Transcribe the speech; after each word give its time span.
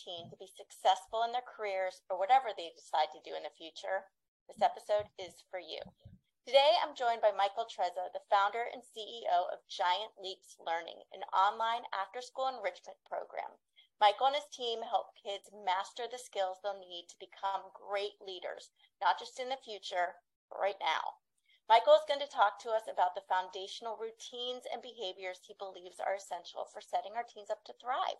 To 0.00 0.40
be 0.40 0.48
successful 0.48 1.28
in 1.28 1.32
their 1.36 1.44
careers 1.44 2.00
or 2.08 2.16
whatever 2.16 2.56
they 2.56 2.72
decide 2.72 3.12
to 3.12 3.20
do 3.20 3.36
in 3.36 3.44
the 3.44 3.52
future, 3.52 4.08
this 4.48 4.64
episode 4.64 5.04
is 5.20 5.44
for 5.52 5.60
you. 5.60 5.76
Today, 6.48 6.72
I'm 6.80 6.96
joined 6.96 7.20
by 7.20 7.36
Michael 7.36 7.68
Trezza, 7.68 8.08
the 8.16 8.24
founder 8.32 8.64
and 8.72 8.80
CEO 8.80 9.44
of 9.52 9.60
Giant 9.68 10.16
Leaps 10.16 10.56
Learning, 10.56 11.04
an 11.12 11.20
online 11.36 11.84
after 11.92 12.24
school 12.24 12.48
enrichment 12.48 12.96
program. 13.04 13.52
Michael 14.00 14.32
and 14.32 14.40
his 14.40 14.48
team 14.48 14.80
help 14.80 15.12
kids 15.20 15.52
master 15.52 16.08
the 16.08 16.16
skills 16.16 16.56
they'll 16.64 16.80
need 16.80 17.04
to 17.12 17.20
become 17.20 17.68
great 17.76 18.16
leaders, 18.24 18.72
not 19.04 19.20
just 19.20 19.36
in 19.36 19.52
the 19.52 19.60
future, 19.60 20.16
but 20.48 20.64
right 20.64 20.80
now. 20.80 21.20
Michael 21.68 21.94
is 21.94 22.08
going 22.08 22.24
to 22.24 22.26
talk 22.26 22.56
to 22.64 22.72
us 22.72 22.88
about 22.88 23.12
the 23.12 23.28
foundational 23.28 24.00
routines 24.00 24.64
and 24.72 24.80
behaviors 24.80 25.44
he 25.44 25.54
believes 25.60 26.00
are 26.00 26.16
essential 26.16 26.64
for 26.72 26.80
setting 26.80 27.12
our 27.14 27.22
teens 27.28 27.52
up 27.52 27.62
to 27.68 27.76
thrive. 27.76 28.16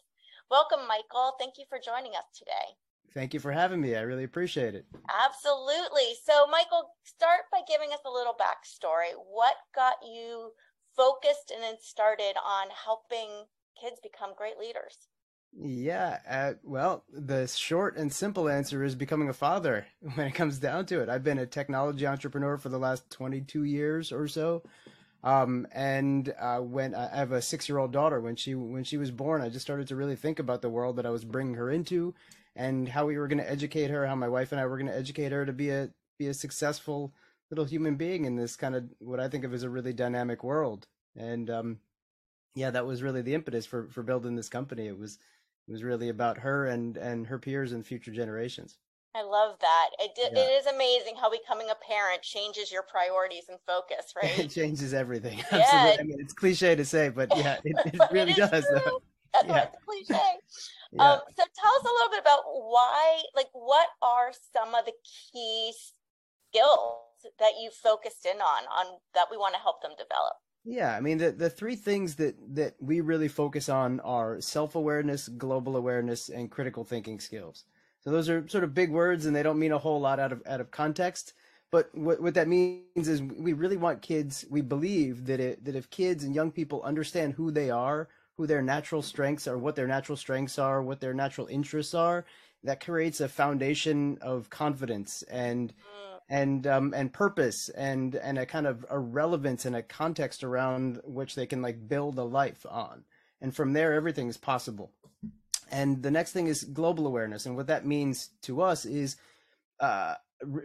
Welcome, 0.50 0.86
Michael. 0.86 1.34
Thank 1.38 1.54
you 1.58 1.64
for 1.68 1.78
joining 1.84 2.12
us 2.12 2.26
today. 2.36 2.76
Thank 3.12 3.34
you 3.34 3.40
for 3.40 3.50
having 3.50 3.80
me. 3.80 3.96
I 3.96 4.02
really 4.02 4.24
appreciate 4.24 4.74
it. 4.74 4.86
Absolutely. 5.10 6.14
So, 6.24 6.46
Michael, 6.46 6.94
start 7.04 7.50
by 7.50 7.60
giving 7.68 7.92
us 7.92 7.98
a 8.06 8.10
little 8.10 8.34
backstory. 8.34 9.18
What 9.30 9.56
got 9.74 9.96
you 10.02 10.52
focused 10.96 11.50
and 11.52 11.62
then 11.62 11.74
started 11.80 12.34
on 12.44 12.68
helping 12.84 13.46
kids 13.80 13.98
become 14.02 14.30
great 14.36 14.58
leaders? 14.58 15.08
Yeah, 15.52 16.18
uh, 16.28 16.52
well, 16.62 17.04
the 17.12 17.48
short 17.48 17.96
and 17.96 18.12
simple 18.12 18.48
answer 18.48 18.84
is 18.84 18.94
becoming 18.94 19.28
a 19.28 19.34
father 19.34 19.86
when 20.14 20.28
it 20.28 20.34
comes 20.34 20.58
down 20.58 20.86
to 20.86 21.00
it. 21.00 21.08
I've 21.08 21.24
been 21.24 21.38
a 21.38 21.46
technology 21.46 22.06
entrepreneur 22.06 22.56
for 22.56 22.68
the 22.68 22.78
last 22.78 23.10
22 23.10 23.64
years 23.64 24.12
or 24.12 24.28
so. 24.28 24.62
Um, 25.22 25.66
and 25.72 26.32
uh, 26.40 26.58
when 26.58 26.94
I 26.94 27.14
have 27.14 27.32
a 27.32 27.42
six-year-old 27.42 27.92
daughter, 27.92 28.20
when 28.20 28.36
she 28.36 28.54
when 28.54 28.84
she 28.84 28.96
was 28.96 29.10
born, 29.10 29.42
I 29.42 29.48
just 29.50 29.64
started 29.64 29.88
to 29.88 29.96
really 29.96 30.16
think 30.16 30.38
about 30.38 30.62
the 30.62 30.70
world 30.70 30.96
that 30.96 31.06
I 31.06 31.10
was 31.10 31.24
bringing 31.24 31.54
her 31.54 31.70
into, 31.70 32.14
and 32.56 32.88
how 32.88 33.06
we 33.06 33.18
were 33.18 33.28
going 33.28 33.42
to 33.42 33.50
educate 33.50 33.90
her, 33.90 34.06
how 34.06 34.14
my 34.14 34.28
wife 34.28 34.52
and 34.52 34.60
I 34.60 34.66
were 34.66 34.78
going 34.78 34.90
to 34.90 34.96
educate 34.96 35.32
her 35.32 35.44
to 35.44 35.52
be 35.52 35.70
a 35.70 35.90
be 36.18 36.28
a 36.28 36.34
successful 36.34 37.12
little 37.50 37.64
human 37.64 37.96
being 37.96 38.24
in 38.24 38.36
this 38.36 38.56
kind 38.56 38.74
of 38.74 38.84
what 38.98 39.20
I 39.20 39.28
think 39.28 39.44
of 39.44 39.52
as 39.52 39.62
a 39.62 39.70
really 39.70 39.92
dynamic 39.92 40.42
world. 40.44 40.86
And 41.16 41.50
um, 41.50 41.80
yeah, 42.54 42.70
that 42.70 42.86
was 42.86 43.02
really 43.02 43.22
the 43.22 43.34
impetus 43.34 43.66
for 43.66 43.88
for 43.88 44.02
building 44.02 44.36
this 44.36 44.48
company. 44.48 44.86
It 44.86 44.98
was 44.98 45.18
it 45.68 45.72
was 45.72 45.84
really 45.84 46.08
about 46.08 46.38
her 46.38 46.66
and 46.66 46.96
and 46.96 47.26
her 47.26 47.38
peers 47.38 47.72
and 47.72 47.86
future 47.86 48.12
generations. 48.12 48.78
I 49.14 49.22
love 49.22 49.56
that. 49.60 49.88
It, 49.98 50.12
yeah. 50.16 50.40
it 50.40 50.50
is 50.60 50.66
amazing 50.66 51.14
how 51.20 51.30
becoming 51.30 51.68
a 51.70 51.74
parent 51.74 52.22
changes 52.22 52.70
your 52.70 52.82
priorities 52.82 53.44
and 53.48 53.58
focus, 53.66 54.14
right? 54.22 54.38
it 54.38 54.50
changes 54.50 54.94
everything. 54.94 55.38
Yeah. 55.52 55.58
Absolutely. 55.58 55.98
I 55.98 56.02
mean, 56.04 56.20
it's 56.20 56.32
cliche 56.32 56.74
to 56.76 56.84
say, 56.84 57.08
but 57.08 57.36
yeah, 57.36 57.58
it, 57.64 57.76
it 57.94 58.00
really 58.12 58.32
it 58.32 58.36
does. 58.36 58.50
That's 58.50 59.46
yeah. 59.46 59.66
cliche. 59.84 60.20
Yeah. 60.92 61.12
Um, 61.12 61.20
so 61.36 61.44
tell 61.60 61.74
us 61.74 61.82
a 61.82 61.92
little 61.92 62.10
bit 62.10 62.20
about 62.20 62.42
why, 62.46 63.22
like, 63.34 63.48
what 63.52 63.88
are 64.02 64.32
some 64.52 64.74
of 64.74 64.84
the 64.84 64.92
key 65.04 65.72
skills 65.72 66.94
that 67.38 67.52
you 67.60 67.70
focused 67.70 68.26
in 68.26 68.40
on, 68.40 68.64
on 68.64 68.98
that 69.14 69.26
we 69.30 69.36
want 69.36 69.54
to 69.54 69.60
help 69.60 69.82
them 69.82 69.92
develop? 69.92 70.34
Yeah, 70.64 70.94
I 70.94 71.00
mean 71.00 71.16
the 71.16 71.32
the 71.32 71.48
three 71.48 71.74
things 71.74 72.16
that 72.16 72.34
that 72.54 72.74
we 72.80 73.00
really 73.00 73.28
focus 73.28 73.70
on 73.70 73.98
are 74.00 74.40
self-awareness, 74.42 75.28
global 75.28 75.76
awareness, 75.76 76.28
and 76.28 76.50
critical 76.50 76.84
thinking 76.84 77.18
skills. 77.18 77.64
So 78.00 78.10
those 78.10 78.28
are 78.28 78.46
sort 78.48 78.64
of 78.64 78.74
big 78.74 78.90
words 78.90 79.26
and 79.26 79.36
they 79.36 79.42
don't 79.42 79.58
mean 79.58 79.72
a 79.72 79.78
whole 79.78 80.00
lot 80.00 80.18
out 80.18 80.32
of 80.32 80.42
out 80.46 80.60
of 80.60 80.70
context. 80.70 81.34
But 81.70 81.94
what 81.94 82.20
what 82.20 82.34
that 82.34 82.48
means 82.48 83.08
is 83.08 83.22
we 83.22 83.52
really 83.52 83.76
want 83.76 84.02
kids, 84.02 84.44
we 84.50 84.60
believe 84.60 85.26
that 85.26 85.40
it 85.40 85.64
that 85.64 85.76
if 85.76 85.90
kids 85.90 86.24
and 86.24 86.34
young 86.34 86.50
people 86.50 86.82
understand 86.82 87.34
who 87.34 87.50
they 87.50 87.70
are, 87.70 88.08
who 88.36 88.46
their 88.46 88.62
natural 88.62 89.02
strengths 89.02 89.46
are, 89.46 89.58
what 89.58 89.76
their 89.76 89.86
natural 89.86 90.16
strengths 90.16 90.58
are, 90.58 90.82
what 90.82 91.00
their 91.00 91.14
natural 91.14 91.46
interests 91.46 91.94
are, 91.94 92.24
that 92.64 92.84
creates 92.84 93.20
a 93.20 93.28
foundation 93.28 94.18
of 94.20 94.50
confidence 94.50 95.22
and 95.24 95.72
and 96.28 96.66
um, 96.66 96.94
and 96.94 97.12
purpose 97.12 97.68
and 97.70 98.14
and 98.14 98.38
a 98.38 98.46
kind 98.46 98.66
of 98.66 98.86
a 98.88 98.98
relevance 98.98 99.64
and 99.64 99.76
a 99.76 99.82
context 99.82 100.44
around 100.44 101.00
which 101.04 101.34
they 101.34 101.46
can 101.46 101.60
like 101.60 101.88
build 101.88 102.16
a 102.18 102.22
life 102.22 102.64
on 102.70 103.04
and 103.40 103.54
from 103.54 103.72
there 103.72 103.92
everything 103.92 104.28
is 104.28 104.36
possible 104.36 104.92
and 105.70 106.02
the 106.02 106.10
next 106.10 106.32
thing 106.32 106.46
is 106.46 106.64
global 106.64 107.06
awareness. 107.06 107.46
And 107.46 107.56
what 107.56 107.68
that 107.68 107.86
means 107.86 108.30
to 108.42 108.62
us 108.62 108.84
is 108.84 109.16
uh, 109.80 110.14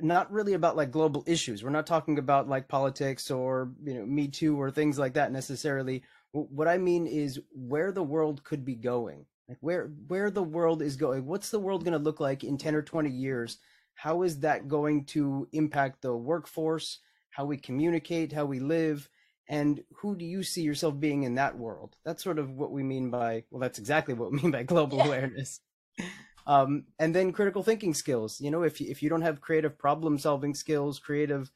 not 0.02 0.32
really 0.32 0.54
about 0.54 0.76
like 0.76 0.92
global 0.92 1.24
issues. 1.28 1.64
We're 1.64 1.70
not 1.70 1.88
talking 1.88 2.18
about 2.18 2.48
like 2.48 2.68
politics 2.68 3.30
or 3.30 3.72
you 3.84 3.94
know 3.96 4.06
me 4.06 4.28
too 4.28 4.60
or 4.60 4.72
things 4.72 4.98
like 4.98 5.14
that 5.14 5.32
necessarily. 5.32 6.04
What 6.32 6.68
i 6.68 6.78
mean 6.78 7.08
is 7.08 7.40
where 7.54 7.92
the 7.92 8.04
world 8.04 8.44
could 8.44 8.66
be 8.66 8.76
going. 8.76 9.26
Like 9.48 9.58
where 9.62 9.92
where 10.08 10.32
the 10.32 10.44
world 10.44 10.82
is 10.82 10.96
going. 10.96 11.26
What's 11.26 11.50
the 11.50 11.60
world 11.60 11.84
going 11.84 11.98
to 11.98 12.04
look 12.04 12.20
like 12.20 12.44
in 12.44 12.58
10 12.58 12.76
or 12.76 12.82
20 12.82 13.10
years? 13.10 13.58
How 13.94 14.24
is 14.24 14.40
that 14.40 14.68
going 14.68 15.06
to 15.06 15.48
impact 15.54 16.02
the 16.02 16.16
workforce, 16.16 17.00
how 17.30 17.46
we 17.46 17.58
communicate, 17.58 18.34
how 18.34 18.46
we 18.46 18.60
live, 18.60 19.10
and 19.48 19.84
who 19.98 20.16
do 20.16 20.26
you 20.26 20.44
see 20.44 20.62
yourself 20.62 21.00
being 21.00 21.24
in 21.24 21.36
that 21.36 21.58
world? 21.58 21.96
That's 22.04 22.24
sort 22.24 22.40
of 22.40 22.52
what 22.52 22.72
we 22.72 22.84
mean 22.84 23.10
by, 23.10 23.44
well, 23.52 23.60
that's 23.60 23.80
exactly 23.80 24.14
what 24.14 24.32
we 24.32 24.42
mean 24.42 24.52
by 24.52 24.64
global 24.64 24.98
yeah. 25.00 25.06
awareness. 25.06 25.62
Um, 26.48 26.86
and 27.00 27.16
then 27.16 27.32
critical 27.32 27.64
thinking 27.64 27.94
skills. 27.94 28.40
You 28.40 28.52
know, 28.52 28.64
if 28.64 28.80
you, 28.80 28.88
if 28.90 29.02
you 29.02 29.10
don't 29.10 29.22
have 29.22 29.42
creative 29.42 29.78
problem 29.78 30.18
solving 30.20 30.54
skills, 30.54 31.00
creative 31.00 31.52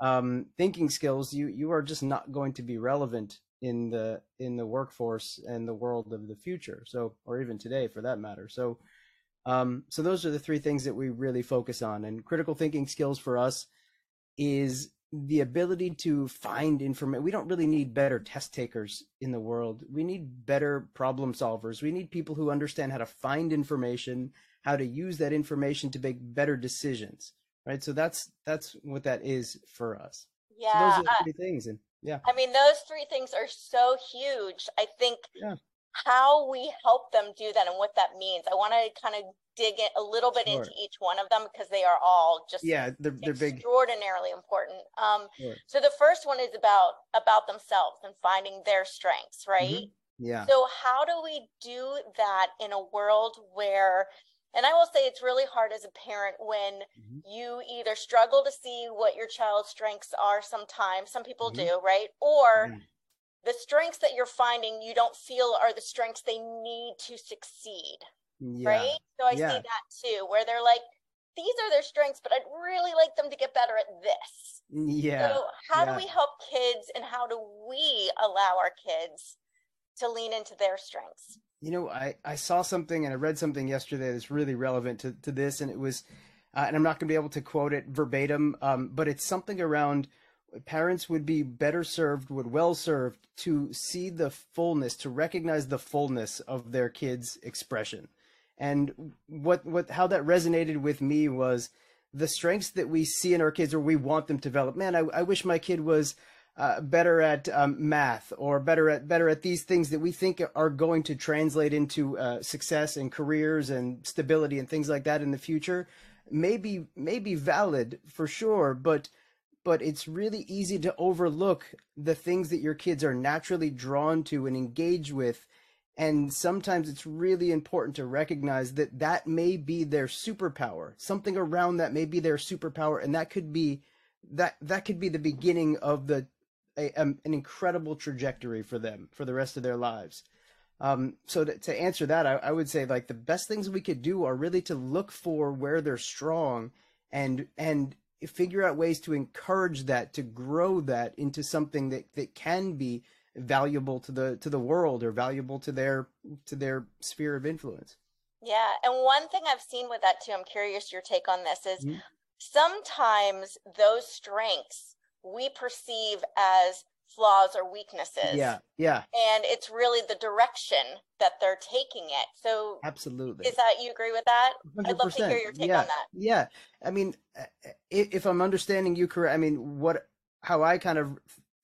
um, 0.00 0.46
thinking 0.56 0.90
skills, 0.90 1.32
you 1.32 1.48
you 1.48 1.72
are 1.72 1.82
just 1.82 2.02
not 2.02 2.30
going 2.30 2.52
to 2.54 2.62
be 2.62 2.78
relevant 2.78 3.40
in 3.62 3.90
the 3.90 4.22
in 4.38 4.56
the 4.56 4.66
workforce 4.66 5.40
and 5.48 5.66
the 5.66 5.74
world 5.74 6.12
of 6.12 6.28
the 6.28 6.36
future. 6.36 6.84
So, 6.86 7.14
or 7.24 7.40
even 7.40 7.58
today, 7.58 7.88
for 7.88 8.02
that 8.02 8.20
matter. 8.20 8.48
So, 8.48 8.78
um, 9.44 9.84
so 9.88 10.02
those 10.02 10.24
are 10.24 10.30
the 10.30 10.38
three 10.38 10.60
things 10.60 10.84
that 10.84 10.94
we 10.94 11.08
really 11.08 11.42
focus 11.42 11.82
on. 11.82 12.04
And 12.04 12.24
critical 12.24 12.54
thinking 12.54 12.86
skills 12.86 13.18
for 13.18 13.38
us 13.38 13.66
is 14.36 14.90
the 15.12 15.40
ability 15.40 15.90
to 15.90 16.28
find 16.28 16.82
information. 16.82 17.24
We 17.24 17.30
don't 17.30 17.48
really 17.48 17.66
need 17.66 17.94
better 17.94 18.18
test 18.18 18.52
takers 18.52 19.04
in 19.20 19.32
the 19.32 19.40
world. 19.40 19.82
We 19.90 20.04
need 20.04 20.46
better 20.46 20.88
problem 20.94 21.32
solvers. 21.32 21.82
We 21.82 21.92
need 21.92 22.10
people 22.10 22.34
who 22.34 22.50
understand 22.50 22.92
how 22.92 22.98
to 22.98 23.06
find 23.06 23.52
information, 23.52 24.32
how 24.62 24.76
to 24.76 24.84
use 24.84 25.18
that 25.18 25.32
information 25.32 25.90
to 25.92 25.98
make 25.98 26.18
better 26.20 26.56
decisions. 26.56 27.32
Right. 27.66 27.82
So 27.82 27.92
that's 27.92 28.30
that's 28.46 28.76
what 28.82 29.04
that 29.04 29.24
is 29.24 29.58
for 29.66 29.96
us. 30.00 30.26
Yeah. 30.58 30.72
So 30.72 30.78
those 30.78 31.06
are 31.06 31.24
three 31.24 31.32
uh, 31.32 31.42
things. 31.42 31.66
And 31.66 31.78
yeah. 32.02 32.20
I 32.26 32.34
mean, 32.34 32.52
those 32.52 32.78
three 32.86 33.06
things 33.10 33.32
are 33.34 33.48
so 33.48 33.96
huge. 34.12 34.68
I 34.78 34.86
think 34.98 35.18
yeah 35.34 35.54
how 36.04 36.50
we 36.50 36.72
help 36.84 37.12
them 37.12 37.32
do 37.36 37.52
that 37.54 37.66
and 37.66 37.76
what 37.76 37.94
that 37.96 38.10
means. 38.18 38.44
I 38.50 38.54
want 38.54 38.72
to 38.72 39.00
kind 39.00 39.14
of 39.16 39.22
dig 39.58 39.74
in 39.78 39.88
a 39.96 40.02
little 40.02 40.30
bit 40.30 40.46
sure. 40.46 40.58
into 40.62 40.70
each 40.80 40.94
one 41.00 41.18
of 41.18 41.28
them 41.28 41.42
because 41.52 41.68
they 41.68 41.82
are 41.82 41.98
all 42.02 42.46
just 42.48 42.64
yeah 42.64 42.90
they're, 43.00 43.18
they're 43.20 43.48
extraordinarily 43.50 44.30
big. 44.30 44.38
important. 44.38 44.78
Um, 44.96 45.26
sure. 45.36 45.56
So 45.66 45.80
the 45.80 45.90
first 45.98 46.26
one 46.26 46.38
is 46.38 46.54
about 46.56 46.92
about 47.14 47.46
themselves 47.46 47.98
and 48.04 48.14
finding 48.22 48.62
their 48.64 48.84
strengths, 48.84 49.44
right? 49.48 49.90
Mm-hmm. 49.90 50.24
Yeah. 50.24 50.46
So 50.46 50.66
how 50.82 51.04
do 51.04 51.12
we 51.22 51.48
do 51.60 51.98
that 52.16 52.48
in 52.60 52.72
a 52.72 52.86
world 52.92 53.36
where 53.52 54.06
and 54.54 54.64
I 54.64 54.72
will 54.72 54.88
say 54.94 55.00
it's 55.00 55.22
really 55.22 55.44
hard 55.52 55.72
as 55.74 55.84
a 55.84 56.08
parent 56.08 56.36
when 56.40 56.80
mm-hmm. 56.96 57.18
you 57.28 57.60
either 57.70 57.94
struggle 57.94 58.42
to 58.44 58.50
see 58.50 58.86
what 58.90 59.14
your 59.14 59.26
child's 59.26 59.68
strengths 59.68 60.14
are 60.20 60.40
sometimes, 60.40 61.10
some 61.10 61.22
people 61.22 61.50
mm-hmm. 61.50 61.66
do, 61.66 61.80
right? 61.84 62.08
Or 62.20 62.70
mm 62.70 62.80
the 63.44 63.54
strengths 63.58 63.98
that 63.98 64.10
you're 64.14 64.26
finding 64.26 64.82
you 64.82 64.94
don't 64.94 65.16
feel 65.16 65.56
are 65.62 65.72
the 65.72 65.80
strengths 65.80 66.22
they 66.22 66.38
need 66.38 66.96
to 66.98 67.16
succeed 67.16 67.98
yeah. 68.40 68.68
right 68.68 68.98
so 69.18 69.26
i 69.26 69.32
yeah. 69.32 69.50
see 69.50 69.56
that 69.56 69.84
too 70.02 70.26
where 70.28 70.44
they're 70.44 70.62
like 70.62 70.80
these 71.36 71.54
are 71.64 71.70
their 71.70 71.82
strengths 71.82 72.20
but 72.22 72.32
i'd 72.32 72.42
really 72.62 72.92
like 72.94 73.14
them 73.16 73.30
to 73.30 73.36
get 73.36 73.54
better 73.54 73.72
at 73.78 73.86
this 74.02 74.62
yeah 74.96 75.28
so 75.28 75.42
how 75.70 75.84
yeah. 75.84 75.92
do 75.92 75.96
we 75.96 76.06
help 76.06 76.30
kids 76.50 76.90
and 76.94 77.04
how 77.04 77.26
do 77.26 77.38
we 77.68 78.10
allow 78.22 78.56
our 78.58 78.72
kids 78.84 79.36
to 79.98 80.08
lean 80.08 80.32
into 80.32 80.54
their 80.58 80.76
strengths 80.76 81.38
you 81.60 81.70
know 81.70 81.88
i 81.88 82.14
i 82.24 82.34
saw 82.34 82.62
something 82.62 83.04
and 83.04 83.12
i 83.12 83.16
read 83.16 83.38
something 83.38 83.68
yesterday 83.68 84.12
that's 84.12 84.30
really 84.30 84.54
relevant 84.54 85.00
to, 85.00 85.12
to 85.22 85.32
this 85.32 85.60
and 85.60 85.70
it 85.70 85.78
was 85.78 86.04
uh, 86.54 86.64
and 86.66 86.76
i'm 86.76 86.82
not 86.82 86.98
going 86.98 87.08
to 87.08 87.12
be 87.12 87.16
able 87.16 87.28
to 87.28 87.40
quote 87.40 87.72
it 87.72 87.86
verbatim 87.88 88.56
um, 88.62 88.90
but 88.94 89.08
it's 89.08 89.24
something 89.24 89.60
around 89.60 90.08
parents 90.64 91.08
would 91.08 91.26
be 91.26 91.42
better 91.42 91.84
served, 91.84 92.30
would 92.30 92.50
well 92.50 92.74
served 92.74 93.26
to 93.38 93.72
see 93.72 94.10
the 94.10 94.30
fullness, 94.30 94.96
to 94.96 95.10
recognize 95.10 95.68
the 95.68 95.78
fullness 95.78 96.40
of 96.40 96.72
their 96.72 96.88
kids' 96.88 97.38
expression. 97.42 98.08
And 98.58 99.14
what 99.28 99.64
what 99.64 99.90
how 99.90 100.06
that 100.08 100.24
resonated 100.24 100.78
with 100.78 101.00
me 101.00 101.28
was 101.28 101.70
the 102.12 102.28
strengths 102.28 102.70
that 102.70 102.88
we 102.88 103.04
see 103.04 103.34
in 103.34 103.40
our 103.40 103.50
kids 103.52 103.72
or 103.72 103.80
we 103.80 103.96
want 103.96 104.26
them 104.26 104.38
to 104.38 104.48
develop. 104.48 104.76
Man, 104.76 104.96
I, 104.96 105.00
I 105.14 105.22
wish 105.22 105.44
my 105.44 105.58
kid 105.58 105.80
was 105.80 106.14
uh, 106.56 106.80
better 106.80 107.20
at 107.20 107.48
um, 107.50 107.76
math 107.88 108.32
or 108.36 108.58
better 108.58 108.90
at 108.90 109.06
better 109.06 109.28
at 109.28 109.42
these 109.42 109.62
things 109.62 109.90
that 109.90 110.00
we 110.00 110.10
think 110.10 110.42
are 110.56 110.70
going 110.70 111.04
to 111.04 111.14
translate 111.14 111.72
into 111.72 112.18
uh, 112.18 112.42
success 112.42 112.96
and 112.96 113.12
careers 113.12 113.70
and 113.70 114.04
stability 114.04 114.58
and 114.58 114.68
things 114.68 114.88
like 114.88 115.04
that 115.04 115.22
in 115.22 115.30
the 115.30 115.38
future 115.38 115.86
may 116.30 116.56
be 116.56 116.86
may 116.96 117.18
be 117.18 117.34
valid 117.34 118.00
for 118.06 118.26
sure, 118.26 118.74
but 118.74 119.08
but 119.64 119.82
it's 119.82 120.08
really 120.08 120.44
easy 120.48 120.78
to 120.78 120.94
overlook 120.96 121.74
the 121.96 122.14
things 122.14 122.48
that 122.48 122.60
your 122.60 122.74
kids 122.74 123.04
are 123.04 123.14
naturally 123.14 123.70
drawn 123.70 124.22
to 124.24 124.46
and 124.46 124.56
engage 124.56 125.12
with 125.12 125.46
and 125.98 126.32
sometimes 126.32 126.88
it's 126.88 127.04
really 127.04 127.50
important 127.50 127.96
to 127.96 128.06
recognize 128.06 128.74
that 128.74 129.00
that 129.00 129.26
may 129.26 129.56
be 129.56 129.82
their 129.82 130.06
superpower. 130.06 130.92
Something 130.96 131.36
around 131.36 131.78
that 131.78 131.92
may 131.92 132.04
be 132.04 132.20
their 132.20 132.36
superpower 132.36 133.02
and 133.02 133.14
that 133.16 133.30
could 133.30 133.52
be 133.52 133.82
that 134.30 134.56
that 134.62 134.84
could 134.84 135.00
be 135.00 135.08
the 135.08 135.18
beginning 135.18 135.76
of 135.78 136.06
the 136.06 136.26
a, 136.78 136.92
um, 136.92 137.18
an 137.24 137.34
incredible 137.34 137.96
trajectory 137.96 138.62
for 138.62 138.78
them 138.78 139.08
for 139.10 139.24
the 139.24 139.34
rest 139.34 139.56
of 139.56 139.64
their 139.64 139.76
lives. 139.76 140.22
Um, 140.80 141.16
so 141.26 141.44
to, 141.44 141.58
to 141.58 141.80
answer 141.80 142.06
that 142.06 142.24
I, 142.24 142.34
I 142.36 142.52
would 142.52 142.70
say 142.70 142.86
like 142.86 143.08
the 143.08 143.14
best 143.14 143.48
things 143.48 143.68
we 143.68 143.80
could 143.80 144.00
do 144.00 144.22
are 144.24 144.36
really 144.36 144.62
to 144.62 144.76
look 144.76 145.10
for 145.10 145.52
where 145.52 145.80
they're 145.80 145.98
strong 145.98 146.70
and 147.10 147.48
and 147.58 147.96
figure 148.24 148.64
out 148.64 148.76
ways 148.76 149.00
to 149.00 149.14
encourage 149.14 149.86
that 149.86 150.12
to 150.12 150.22
grow 150.22 150.80
that 150.82 151.18
into 151.18 151.42
something 151.42 151.88
that 151.88 152.04
that 152.14 152.36
can 152.36 152.74
be 152.74 153.02
valuable 153.36 154.00
to 154.00 154.12
the 154.12 154.36
to 154.36 154.50
the 154.50 154.58
world 154.58 155.02
or 155.02 155.10
valuable 155.10 155.58
to 155.60 155.72
their 155.72 156.08
to 156.46 156.56
their 156.56 156.86
sphere 157.00 157.36
of 157.36 157.46
influence. 157.46 157.96
Yeah 158.42 158.70
and 158.84 158.94
one 159.04 159.28
thing 159.28 159.42
i've 159.48 159.60
seen 159.60 159.88
with 159.88 160.00
that 160.02 160.20
too 160.24 160.32
i'm 160.32 160.44
curious 160.44 160.92
your 160.92 161.02
take 161.02 161.28
on 161.28 161.42
this 161.42 161.66
is 161.66 161.84
mm-hmm. 161.84 161.98
sometimes 162.38 163.58
those 163.76 164.06
strengths 164.06 164.94
we 165.24 165.48
perceive 165.48 166.18
as 166.36 166.84
flaws 167.08 167.56
or 167.56 167.70
weaknesses. 167.70 168.34
Yeah 168.34 168.58
yeah. 168.76 168.98
And 168.98 169.44
it's 169.44 169.70
really 169.70 170.06
the 170.08 170.14
direction 170.20 170.78
that 171.18 171.32
they're 171.40 171.58
taking 171.60 172.04
it. 172.04 172.26
So 172.36 172.78
absolutely. 172.84 173.46
is 173.46 173.56
that 173.56 173.82
you 173.82 173.90
agree 173.90 174.12
with 174.12 174.24
that? 174.26 174.52
I 174.84 174.88
would 174.88 174.98
love 174.98 175.14
to 175.14 175.26
hear 175.26 175.38
your 175.38 175.52
take 175.52 175.68
yeah. 175.68 175.80
on 175.80 175.86
that. 175.86 176.06
Yeah 176.12 176.46
i 176.84 176.90
mean 176.90 177.14
if 177.90 178.26
i'm 178.26 178.42
understanding 178.42 178.96
you 178.96 179.08
correct 179.08 179.34
i 179.34 179.36
mean 179.36 179.78
what 179.78 180.08
how 180.42 180.62
i 180.62 180.78
kind 180.78 180.98
of 180.98 181.18